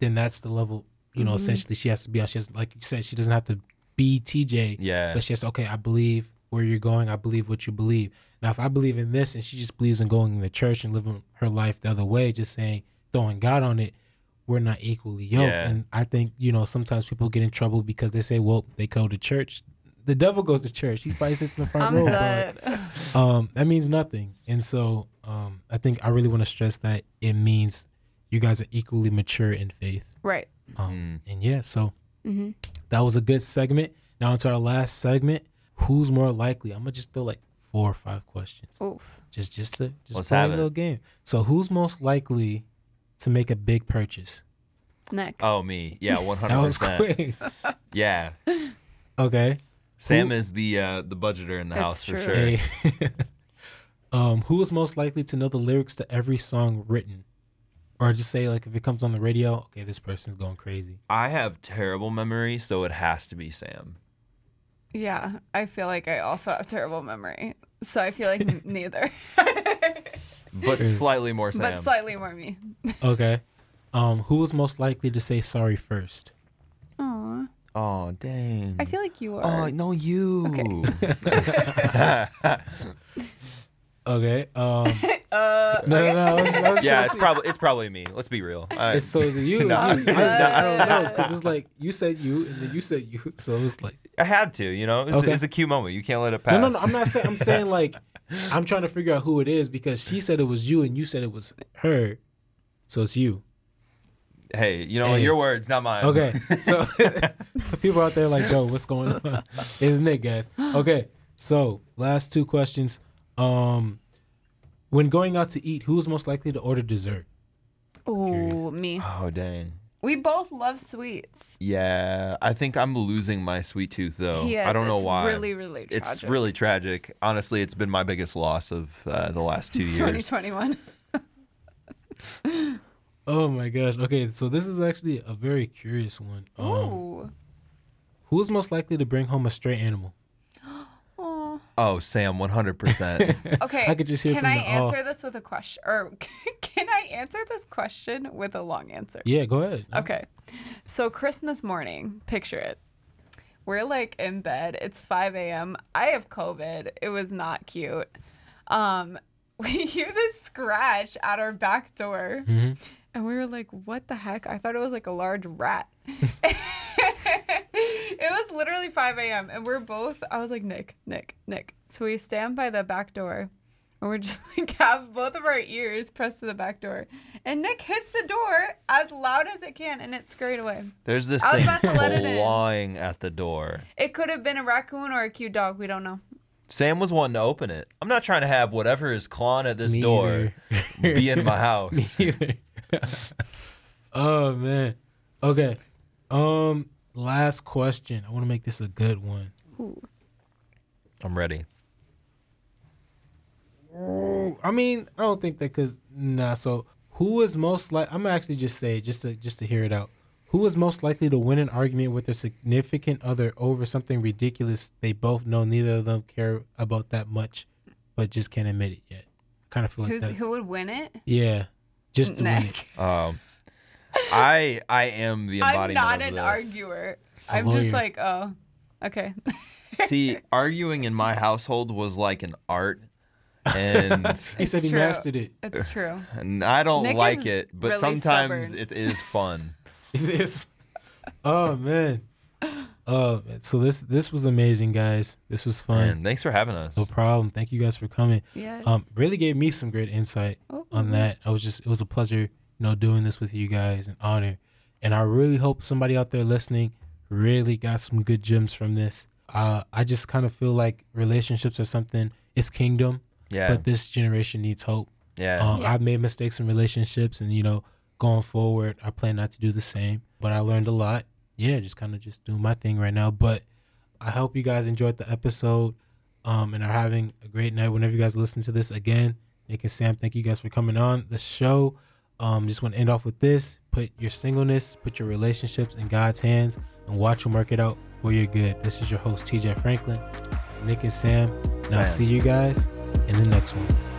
then 0.00 0.14
that's 0.14 0.40
the 0.42 0.50
level. 0.50 0.84
You 1.14 1.24
know, 1.24 1.34
essentially, 1.34 1.74
she 1.74 1.88
has 1.88 2.02
to 2.04 2.10
be 2.10 2.20
on. 2.20 2.26
She 2.26 2.38
has, 2.38 2.54
like 2.54 2.74
you 2.74 2.80
said, 2.82 3.04
she 3.04 3.16
doesn't 3.16 3.32
have 3.32 3.44
to 3.44 3.58
be 3.96 4.20
TJ. 4.20 4.76
Yeah. 4.80 5.14
But 5.14 5.24
she 5.24 5.32
has, 5.32 5.42
okay, 5.44 5.66
I 5.66 5.76
believe 5.76 6.28
where 6.50 6.62
you're 6.62 6.78
going. 6.78 7.08
I 7.08 7.16
believe 7.16 7.48
what 7.48 7.66
you 7.66 7.72
believe. 7.72 8.10
Now, 8.42 8.50
if 8.50 8.58
I 8.58 8.68
believe 8.68 8.98
in 8.98 9.12
this 9.12 9.34
and 9.34 9.42
she 9.44 9.56
just 9.56 9.76
believes 9.78 10.00
in 10.00 10.08
going 10.08 10.40
to 10.40 10.50
church 10.50 10.84
and 10.84 10.92
living 10.92 11.22
her 11.34 11.48
life 11.48 11.80
the 11.80 11.90
other 11.90 12.04
way, 12.04 12.32
just 12.32 12.52
saying, 12.52 12.82
throwing 13.12 13.38
God 13.38 13.62
on 13.62 13.78
it, 13.78 13.94
we're 14.46 14.58
not 14.58 14.78
equally 14.80 15.24
yoked. 15.24 15.48
Yeah. 15.52 15.68
And 15.68 15.84
I 15.92 16.04
think, 16.04 16.32
you 16.36 16.50
know, 16.52 16.64
sometimes 16.66 17.06
people 17.06 17.28
get 17.30 17.42
in 17.42 17.50
trouble 17.50 17.82
because 17.82 18.10
they 18.10 18.20
say, 18.20 18.38
well, 18.38 18.64
they 18.76 18.86
go 18.86 19.06
to 19.08 19.16
church. 19.16 19.62
The 20.04 20.14
devil 20.14 20.42
goes 20.42 20.62
to 20.62 20.72
church. 20.72 21.04
He 21.04 21.12
probably 21.12 21.34
sits 21.36 21.56
in 21.56 21.64
the 21.64 21.70
front 21.70 21.86
I'm 21.86 21.94
row. 21.94 22.04
But, 22.06 22.80
um, 23.16 23.50
that 23.54 23.66
means 23.66 23.88
nothing. 23.88 24.34
And 24.48 24.62
so 24.62 25.06
um, 25.24 25.62
I 25.70 25.78
think 25.78 26.04
I 26.04 26.08
really 26.08 26.28
want 26.28 26.40
to 26.42 26.46
stress 26.46 26.76
that 26.78 27.04
it 27.20 27.34
means 27.34 27.86
you 28.30 28.40
guys 28.40 28.60
are 28.60 28.66
equally 28.70 29.10
mature 29.10 29.52
in 29.52 29.70
faith. 29.70 30.16
right. 30.22 30.48
Um, 30.76 31.20
And 31.26 31.42
yeah, 31.42 31.60
so 31.60 31.92
hmm 32.24 32.50
that 32.88 33.00
was 33.00 33.16
a 33.16 33.20
good 33.20 33.42
segment. 33.42 33.92
Now 34.20 34.32
into 34.32 34.48
our 34.50 34.58
last 34.58 34.98
segment. 34.98 35.44
Who's 35.74 36.10
more 36.12 36.30
likely? 36.32 36.70
I'm 36.72 36.78
gonna 36.80 36.92
just 36.92 37.12
throw 37.12 37.24
like 37.24 37.40
four 37.70 37.90
or 37.90 37.94
five 37.94 38.24
questions, 38.26 38.76
Oof. 38.82 39.20
just 39.30 39.50
just 39.52 39.74
to 39.78 39.88
just 40.04 40.14
Let's 40.16 40.28
play 40.28 40.38
a 40.38 40.40
have 40.42 40.50
it. 40.52 40.56
little 40.56 40.70
game. 40.70 41.00
So 41.24 41.42
who's 41.42 41.70
most 41.70 42.00
likely 42.00 42.64
to 43.18 43.30
make 43.30 43.50
a 43.50 43.56
big 43.56 43.86
purchase? 43.86 44.42
Nick. 45.10 45.36
Oh, 45.42 45.62
me. 45.62 45.98
Yeah, 46.00 46.18
one 46.30 46.38
That 46.40 46.50
hundred 46.50 46.62
was 46.66 46.78
percent. 46.78 47.16
quick. 47.16 47.74
Yeah. 47.92 48.30
okay. 49.18 49.58
Sam 50.02 50.30
Who- 50.30 50.34
is 50.34 50.52
the 50.52 50.80
uh, 50.80 51.02
the 51.02 51.14
budgeter 51.14 51.60
in 51.60 51.68
the 51.68 51.76
It's 51.76 51.82
house 51.84 52.02
for 52.02 52.18
sure. 52.18 52.34
Hey. 52.34 52.60
um, 54.12 54.42
who 54.42 54.60
is 54.60 54.72
most 54.72 54.96
likely 54.96 55.22
to 55.22 55.36
know 55.36 55.48
the 55.48 55.58
lyrics 55.58 55.94
to 55.94 56.10
every 56.12 56.36
song 56.38 56.84
written? 56.88 57.22
Or 58.00 58.12
just 58.12 58.30
say 58.30 58.48
like 58.48 58.66
if 58.66 58.74
it 58.74 58.82
comes 58.82 59.04
on 59.04 59.12
the 59.12 59.20
radio, 59.20 59.54
okay, 59.66 59.84
this 59.84 60.00
person's 60.00 60.34
going 60.34 60.56
crazy. 60.56 60.98
I 61.08 61.28
have 61.28 61.62
terrible 61.62 62.10
memory, 62.10 62.58
so 62.58 62.82
it 62.82 62.90
has 62.90 63.28
to 63.28 63.36
be 63.36 63.50
Sam. 63.52 63.94
Yeah, 64.92 65.38
I 65.54 65.66
feel 65.66 65.86
like 65.86 66.08
I 66.08 66.18
also 66.18 66.50
have 66.50 66.66
terrible 66.66 67.00
memory, 67.04 67.54
so 67.84 68.02
I 68.02 68.10
feel 68.10 68.26
like 68.26 68.64
neither, 68.64 69.08
But 70.52 70.90
slightly 70.90 71.32
more 71.32 71.52
Sam. 71.52 71.74
but 71.76 71.82
slightly 71.84 72.16
more 72.16 72.34
me. 72.34 72.56
Okay. 73.04 73.40
Um, 73.94 74.20
who 74.24 74.42
is 74.42 74.52
most 74.52 74.80
likely 74.80 75.12
to 75.12 75.20
say 75.20 75.40
sorry 75.40 75.76
first? 75.76 76.32
Aw, 77.74 78.06
oh, 78.08 78.12
dang. 78.12 78.76
I 78.78 78.84
feel 78.84 79.00
like 79.00 79.20
you 79.20 79.38
are. 79.38 79.64
Oh, 79.64 79.68
no, 79.68 79.92
you. 79.92 80.46
Okay. 80.48 80.82
Um, 84.56 84.56
uh, 85.32 85.80
no, 85.86 85.86
no, 85.86 86.12
no. 86.12 86.36
I 86.36 86.42
was, 86.42 86.54
I 86.56 86.70
was 86.72 86.84
yeah, 86.84 87.04
it's 87.04 87.14
probably 87.14 87.48
it's 87.48 87.56
probably 87.56 87.88
me. 87.88 88.04
Let's 88.12 88.26
be 88.28 88.42
real. 88.42 88.66
I- 88.72 88.94
It's 88.94 89.04
so 89.04 89.20
is 89.20 89.36
it 89.36 89.42
you? 89.42 89.60
Is 89.60 89.68
No. 89.68 89.74
you? 89.74 89.80
I, 89.80 89.92
It's 89.94 90.06
was. 90.06 90.16
I 90.18 90.62
don't 90.62 90.88
know 91.04 91.08
because 91.10 91.30
it's 91.32 91.44
like 91.44 91.66
you 91.78 91.92
said 91.92 92.18
you 92.18 92.46
and 92.46 92.56
then 92.56 92.74
you 92.74 92.80
said 92.80 93.06
you, 93.08 93.32
so 93.36 93.56
it's 93.58 93.80
like 93.80 93.96
I 94.18 94.24
had 94.24 94.54
to, 94.54 94.64
you 94.64 94.86
know. 94.88 95.06
It's, 95.06 95.16
Okay. 95.18 95.32
it's 95.32 95.44
a 95.44 95.48
cute 95.48 95.68
moment. 95.68 95.94
You 95.94 96.02
can't 96.02 96.20
let 96.20 96.34
it 96.34 96.42
pass. 96.42 96.54
no, 96.54 96.62
no, 96.62 96.68
no. 96.70 96.78
I'm 96.80 96.90
not 96.90 97.06
saying. 97.08 97.26
I'm 97.28 97.36
saying 97.36 97.66
like 97.70 97.94
I'm 98.50 98.64
trying 98.64 98.82
to 98.82 98.88
figure 98.88 99.14
out 99.14 99.22
who 99.22 99.38
it 99.38 99.46
is 99.46 99.68
because 99.68 100.02
she 100.02 100.20
said 100.20 100.40
it 100.40 100.44
was 100.44 100.68
you 100.68 100.82
and 100.82 100.98
you 100.98 101.06
said 101.06 101.22
it 101.22 101.30
was 101.30 101.52
her, 101.74 102.18
so 102.88 103.02
it's 103.02 103.16
you. 103.16 103.44
Hey, 104.54 104.84
you 104.84 104.98
know 104.98 105.14
Hey. 105.14 105.22
your 105.22 105.36
words, 105.36 105.68
not 105.68 105.82
mine. 105.82 106.04
Okay, 106.04 106.32
so 106.62 106.84
people 107.82 108.02
out 108.02 108.12
there 108.12 108.28
like, 108.28 108.50
yo, 108.50 108.66
what's 108.66 108.86
going 108.86 109.12
on? 109.12 109.42
It's 109.80 109.98
Nick, 109.98 110.22
guys. 110.22 110.50
Okay, 110.58 111.08
so 111.36 111.80
last 111.96 112.32
two 112.32 112.44
questions. 112.44 113.00
Um, 113.38 114.00
when 114.90 115.08
going 115.08 115.36
out 115.36 115.50
to 115.50 115.66
eat, 115.66 115.84
who's 115.84 116.06
most 116.06 116.26
likely 116.26 116.52
to 116.52 116.60
order 116.60 116.82
dessert? 116.82 117.26
Oh, 118.06 118.70
me. 118.70 119.00
oh 119.02 119.30
dang. 119.30 119.72
We 120.02 120.16
both 120.16 120.50
love 120.50 120.80
sweets. 120.80 121.56
Yeah, 121.60 122.36
I 122.42 122.54
think 122.54 122.76
I'm 122.76 122.96
losing 122.96 123.40
my 123.40 123.62
sweet 123.62 123.92
tooth 123.92 124.16
though. 124.18 124.44
Yes, 124.46 124.66
I 124.68 124.72
don't 124.72 124.88
know 124.88 124.96
it's 124.96 125.04
why. 125.04 125.28
Really, 125.28 125.54
really 125.54 125.86
tragic. 125.86 126.08
it's 126.12 126.24
really 126.24 126.52
tragic. 126.52 127.16
Honestly, 127.22 127.62
it's 127.62 127.74
been 127.74 127.88
my 127.88 128.02
biggest 128.02 128.34
loss 128.34 128.72
of 128.72 129.06
uh, 129.06 129.30
the 129.30 129.40
last 129.40 129.72
two 129.72 129.84
years. 129.84 129.94
2021. 129.94 130.76
Oh 133.26 133.48
my 133.48 133.68
gosh. 133.68 133.98
Okay, 133.98 134.28
so 134.30 134.48
this 134.48 134.66
is 134.66 134.80
actually 134.80 135.22
a 135.26 135.34
very 135.34 135.66
curious 135.66 136.20
one. 136.20 136.46
Um, 136.58 136.66
Ooh. 136.66 137.30
who's 138.24 138.50
most 138.50 138.72
likely 138.72 138.96
to 138.96 139.06
bring 139.06 139.26
home 139.26 139.46
a 139.46 139.50
stray 139.50 139.78
animal? 139.78 140.14
Aw. 141.18 141.58
Oh, 141.78 141.98
Sam, 142.00 142.34
100%. 142.34 143.36
Okay. 143.62 143.84
I 143.86 143.94
could 143.94 144.06
just 144.08 144.22
hear 144.24 144.32
Can 144.32 144.42
from 144.42 144.50
I 144.50 144.56
the 144.56 144.64
oh. 144.64 144.86
answer 144.86 145.02
this 145.04 145.22
with 145.22 145.36
a 145.36 145.40
question, 145.40 145.82
or 145.86 146.12
can 146.60 146.88
I 146.88 147.06
answer 147.12 147.38
this 147.48 147.64
question 147.64 148.28
with 148.32 148.54
a 148.56 148.62
long 148.62 148.90
answer? 148.90 149.22
Yeah, 149.24 149.44
go 149.44 149.62
ahead. 149.62 149.86
Okay. 149.94 150.24
So 150.84 151.08
Christmas 151.10 151.62
morning, 151.62 152.20
picture 152.26 152.58
it. 152.58 152.78
We're 153.64 153.84
like 153.84 154.16
in 154.18 154.40
bed. 154.40 154.76
It's 154.80 155.00
5 155.00 155.36
a.m. 155.36 155.76
I 155.94 156.06
have 156.06 156.28
COVID. 156.28 156.90
It 157.00 157.10
was 157.10 157.30
not 157.32 157.66
cute. 157.66 158.08
Um, 158.66 159.16
we 159.58 159.86
hear 159.86 160.10
this 160.12 160.40
scratch 160.42 161.16
at 161.22 161.38
our 161.38 161.52
back 161.52 161.94
door. 161.94 162.44
Mhm. 162.48 162.76
And 163.14 163.26
we 163.26 163.34
were 163.34 163.46
like, 163.46 163.68
what 163.70 164.08
the 164.08 164.14
heck? 164.14 164.46
I 164.46 164.58
thought 164.58 164.74
it 164.74 164.78
was 164.80 164.92
like 164.92 165.06
a 165.06 165.12
large 165.12 165.44
rat. 165.46 165.88
it 166.06 166.56
was 168.30 168.50
literally 168.50 168.88
5 168.88 169.18
a.m. 169.18 169.50
And 169.50 169.66
we're 169.66 169.80
both, 169.80 170.22
I 170.30 170.38
was 170.38 170.50
like, 170.50 170.62
Nick, 170.62 170.96
Nick, 171.06 171.36
Nick. 171.46 171.74
So 171.88 172.06
we 172.06 172.18
stand 172.18 172.56
by 172.56 172.70
the 172.70 172.82
back 172.82 173.12
door 173.12 173.50
and 174.00 174.10
we're 174.10 174.18
just 174.28 174.40
like, 174.56 174.70
have 174.72 175.12
both 175.12 175.34
of 175.34 175.44
our 175.44 175.60
ears 175.60 176.10
pressed 176.10 176.40
to 176.40 176.46
the 176.46 176.54
back 176.54 176.80
door. 176.80 177.06
And 177.44 177.62
Nick 177.62 177.82
hits 177.82 178.12
the 178.12 178.26
door 178.26 178.76
as 178.88 179.10
loud 179.10 179.46
as 179.46 179.62
it 179.62 179.74
can 179.74 180.00
and 180.00 180.14
it 180.14 180.28
scurried 180.28 180.60
away. 180.60 180.84
There's 181.04 181.28
this 181.28 181.42
I 181.42 181.48
was 181.48 181.56
thing 181.56 181.64
about 181.64 181.80
to 181.82 181.92
let 181.92 182.12
it 182.12 182.24
in. 182.24 182.36
clawing 182.36 182.96
at 182.96 183.20
the 183.20 183.30
door. 183.30 183.82
It 183.96 184.14
could 184.14 184.30
have 184.30 184.42
been 184.42 184.56
a 184.56 184.64
raccoon 184.64 185.12
or 185.12 185.22
a 185.22 185.30
cute 185.30 185.52
dog. 185.52 185.78
We 185.78 185.86
don't 185.86 186.02
know. 186.02 186.20
Sam 186.68 186.98
was 186.98 187.12
wanting 187.12 187.34
to 187.34 187.40
open 187.40 187.70
it. 187.70 187.88
I'm 188.00 188.08
not 188.08 188.22
trying 188.22 188.40
to 188.40 188.46
have 188.46 188.72
whatever 188.72 189.12
is 189.12 189.26
clawing 189.26 189.66
at 189.66 189.76
this 189.76 189.92
Me 189.92 190.00
door 190.00 190.54
either. 190.70 191.14
be 191.14 191.28
in 191.28 191.44
my 191.44 191.58
house. 191.58 192.18
Either. 192.18 192.54
oh 194.12 194.54
man. 194.54 194.94
Okay. 195.42 195.76
Um 196.30 196.88
last 197.14 197.64
question. 197.64 198.24
I 198.26 198.30
want 198.30 198.44
to 198.44 198.48
make 198.48 198.62
this 198.64 198.80
a 198.80 198.88
good 198.88 199.22
one. 199.22 199.52
I'm 201.24 201.36
ready. 201.36 201.64
I 204.64 204.70
mean, 204.70 205.08
I 205.18 205.22
don't 205.22 205.40
think 205.40 205.58
that 205.58 205.72
cuz 205.72 206.00
nah, 206.14 206.54
so 206.54 206.86
who 207.10 207.42
is 207.42 207.56
most 207.56 207.92
like 207.92 208.08
I'm 208.12 208.22
gonna 208.22 208.34
actually 208.34 208.56
just 208.56 208.78
say 208.78 209.00
just 209.00 209.22
to 209.22 209.34
just 209.34 209.58
to 209.60 209.66
hear 209.66 209.84
it 209.84 209.92
out. 209.92 210.10
Who 210.46 210.66
is 210.66 210.76
most 210.76 211.02
likely 211.02 211.30
to 211.30 211.38
win 211.38 211.58
an 211.58 211.70
argument 211.70 212.12
with 212.12 212.26
their 212.26 212.34
significant 212.34 213.22
other 213.22 213.54
over 213.56 213.86
something 213.86 214.20
ridiculous 214.20 214.92
they 215.00 215.12
both 215.12 215.46
know 215.46 215.64
neither 215.64 215.96
of 215.96 216.04
them 216.04 216.22
care 216.22 216.62
about 216.76 217.08
that 217.08 217.26
much, 217.26 217.66
but 218.16 218.28
just 218.30 218.50
can't 218.50 218.68
admit 218.68 218.92
it 218.92 219.02
yet? 219.08 219.24
Kind 219.70 219.86
of 219.86 219.92
feel 219.92 220.04
like 220.04 220.12
Who's 220.12 220.22
that. 220.22 220.32
who 220.34 220.50
would 220.50 220.66
win 220.66 220.90
it? 220.90 221.16
Yeah. 221.24 221.64
Just 222.12 222.36
to 222.38 222.44
win 222.44 222.64
it. 222.64 222.98
Um, 222.98 223.40
I 224.32 224.80
I 224.88 225.04
am 225.04 225.46
the 225.46 225.62
I'm 225.62 225.90
embodiment 225.90 225.94
not 225.94 226.20
of 226.20 226.26
an 226.28 226.34
this. 226.34 226.42
arguer. 226.42 227.18
A 227.48 227.54
I'm 227.56 227.66
lawyer. 227.66 227.80
just 227.82 227.92
like, 227.92 228.18
oh, 228.18 228.52
okay. 229.04 229.34
See, 230.06 230.38
arguing 230.50 231.04
in 231.04 231.14
my 231.14 231.34
household 231.34 231.90
was 231.90 232.16
like 232.16 232.42
an 232.42 232.54
art, 232.68 233.00
and 233.66 234.26
He 234.58 234.66
said 234.66 234.82
he 234.82 234.90
true. 234.90 234.98
mastered 234.98 235.36
it. 235.36 235.52
It's 235.62 235.90
true. 235.90 236.20
and 236.32 236.62
I 236.64 236.82
don't 236.82 237.02
Nick 237.04 237.16
like 237.16 237.46
it, 237.46 237.70
but 237.72 237.88
really 237.88 238.00
sometimes 238.00 238.68
stubborn. 238.68 238.78
it 238.78 238.92
is 238.92 239.20
fun. 239.22 239.74
It's, 240.12 240.28
it's- 240.28 240.66
oh 241.44 241.76
man. 241.76 242.22
Oh, 243.06 243.42
man. 243.46 243.62
so 243.62 243.78
this 243.78 244.02
this 244.02 244.30
was 244.30 244.46
amazing, 244.46 244.92
guys. 244.92 245.36
This 245.48 245.64
was 245.66 245.80
fun. 245.80 246.08
And 246.08 246.24
thanks 246.24 246.42
for 246.42 246.50
having 246.52 246.74
us. 246.76 246.96
No 246.96 247.04
problem. 247.04 247.50
Thank 247.50 247.72
you 247.72 247.80
guys 247.80 247.96
for 247.96 248.06
coming. 248.08 248.42
Yeah. 248.54 248.82
Um, 248.86 249.06
really 249.16 249.36
gave 249.36 249.56
me 249.56 249.70
some 249.70 249.90
great 249.90 250.08
insight 250.08 250.58
Oh, 250.70 250.86
on 250.92 251.10
that. 251.10 251.38
I 251.44 251.50
was 251.50 251.62
just 251.62 251.80
it 251.80 251.86
was 251.86 252.00
a 252.00 252.06
pleasure, 252.06 252.38
you 252.42 252.48
know, 252.78 252.94
doing 252.94 253.24
this 253.24 253.40
with 253.40 253.52
you 253.52 253.66
guys, 253.68 254.06
an 254.08 254.16
honor, 254.20 254.58
and 255.02 255.14
I 255.14 255.22
really 255.22 255.56
hope 255.56 255.82
somebody 255.82 256.16
out 256.16 256.30
there 256.30 256.44
listening 256.44 256.92
really 257.28 257.76
got 257.78 257.98
some 257.98 258.22
good 258.22 258.42
gems 258.42 258.72
from 258.74 258.94
this. 258.94 259.26
Uh, 259.48 259.82
I 259.92 260.04
just 260.04 260.28
kind 260.28 260.44
of 260.46 260.52
feel 260.54 260.72
like 260.72 261.04
relationships 261.14 261.80
are 261.80 261.84
something. 261.84 262.30
It's 262.54 262.68
kingdom, 262.70 263.22
Yeah, 263.50 263.68
but 263.68 263.84
this 263.84 264.08
generation 264.08 264.60
needs 264.62 264.82
hope. 264.82 265.08
yeah, 265.38 265.58
Um, 265.66 265.80
Yeah. 265.80 265.92
I've 265.94 266.02
made 266.02 266.20
mistakes 266.20 266.60
in 266.60 266.66
relationships, 266.66 267.40
and 267.40 267.52
you 267.52 267.62
know, 267.62 267.84
going 268.18 268.42
forward, 268.42 268.96
I 269.02 269.10
plan 269.10 269.36
not 269.36 269.50
to 269.52 269.58
do 269.60 269.72
the 269.72 269.80
same. 269.80 270.22
But 270.40 270.52
I 270.52 270.58
learned 270.60 270.86
a 270.88 270.92
lot. 270.92 271.24
Yeah, 271.62 271.78
just 271.78 271.96
kind 271.96 272.12
of 272.12 272.20
just 272.20 272.44
doing 272.44 272.60
my 272.60 272.74
thing 272.74 272.98
right 272.98 273.14
now. 273.14 273.30
But 273.30 273.62
I 274.20 274.32
hope 274.32 274.56
you 274.56 274.64
guys 274.64 274.88
enjoyed 274.88 275.16
the 275.16 275.30
episode, 275.30 275.94
um, 276.44 276.74
and 276.74 276.82
are 276.82 276.90
having 276.90 277.32
a 277.44 277.46
great 277.46 277.72
night. 277.72 277.90
Whenever 277.90 278.12
you 278.12 278.18
guys 278.18 278.36
listen 278.36 278.62
to 278.62 278.72
this 278.72 278.90
again, 278.90 279.36
Nick 279.68 279.84
and 279.84 279.90
Sam, 279.92 280.16
thank 280.16 280.34
you 280.34 280.42
guys 280.42 280.58
for 280.58 280.68
coming 280.70 280.96
on 280.96 281.24
the 281.30 281.38
show. 281.38 281.94
Um, 282.40 282.66
just 282.66 282.82
want 282.82 282.96
to 282.96 283.00
end 283.00 283.08
off 283.08 283.24
with 283.24 283.38
this: 283.38 283.78
put 283.92 284.10
your 284.18 284.30
singleness, 284.30 284.96
put 284.96 285.20
your 285.20 285.28
relationships 285.28 285.94
in 285.94 286.08
God's 286.08 286.40
hands, 286.40 286.80
and 287.06 287.14
watch 287.14 287.46
Him 287.46 287.52
work 287.52 287.70
it 287.70 287.78
out 287.78 287.96
for 288.22 288.32
your 288.32 288.46
good. 288.46 288.82
This 288.82 289.00
is 289.00 289.08
your 289.08 289.20
host, 289.20 289.46
TJ 289.46 289.80
Franklin, 289.80 290.18
Nick 290.84 291.04
and 291.04 291.12
Sam, 291.12 291.48
and 291.84 291.94
I'll 291.94 292.06
see 292.06 292.24
you 292.24 292.42
guys 292.42 292.88
in 293.28 293.36
the 293.36 293.48
next 293.48 293.76
one. 293.76 294.11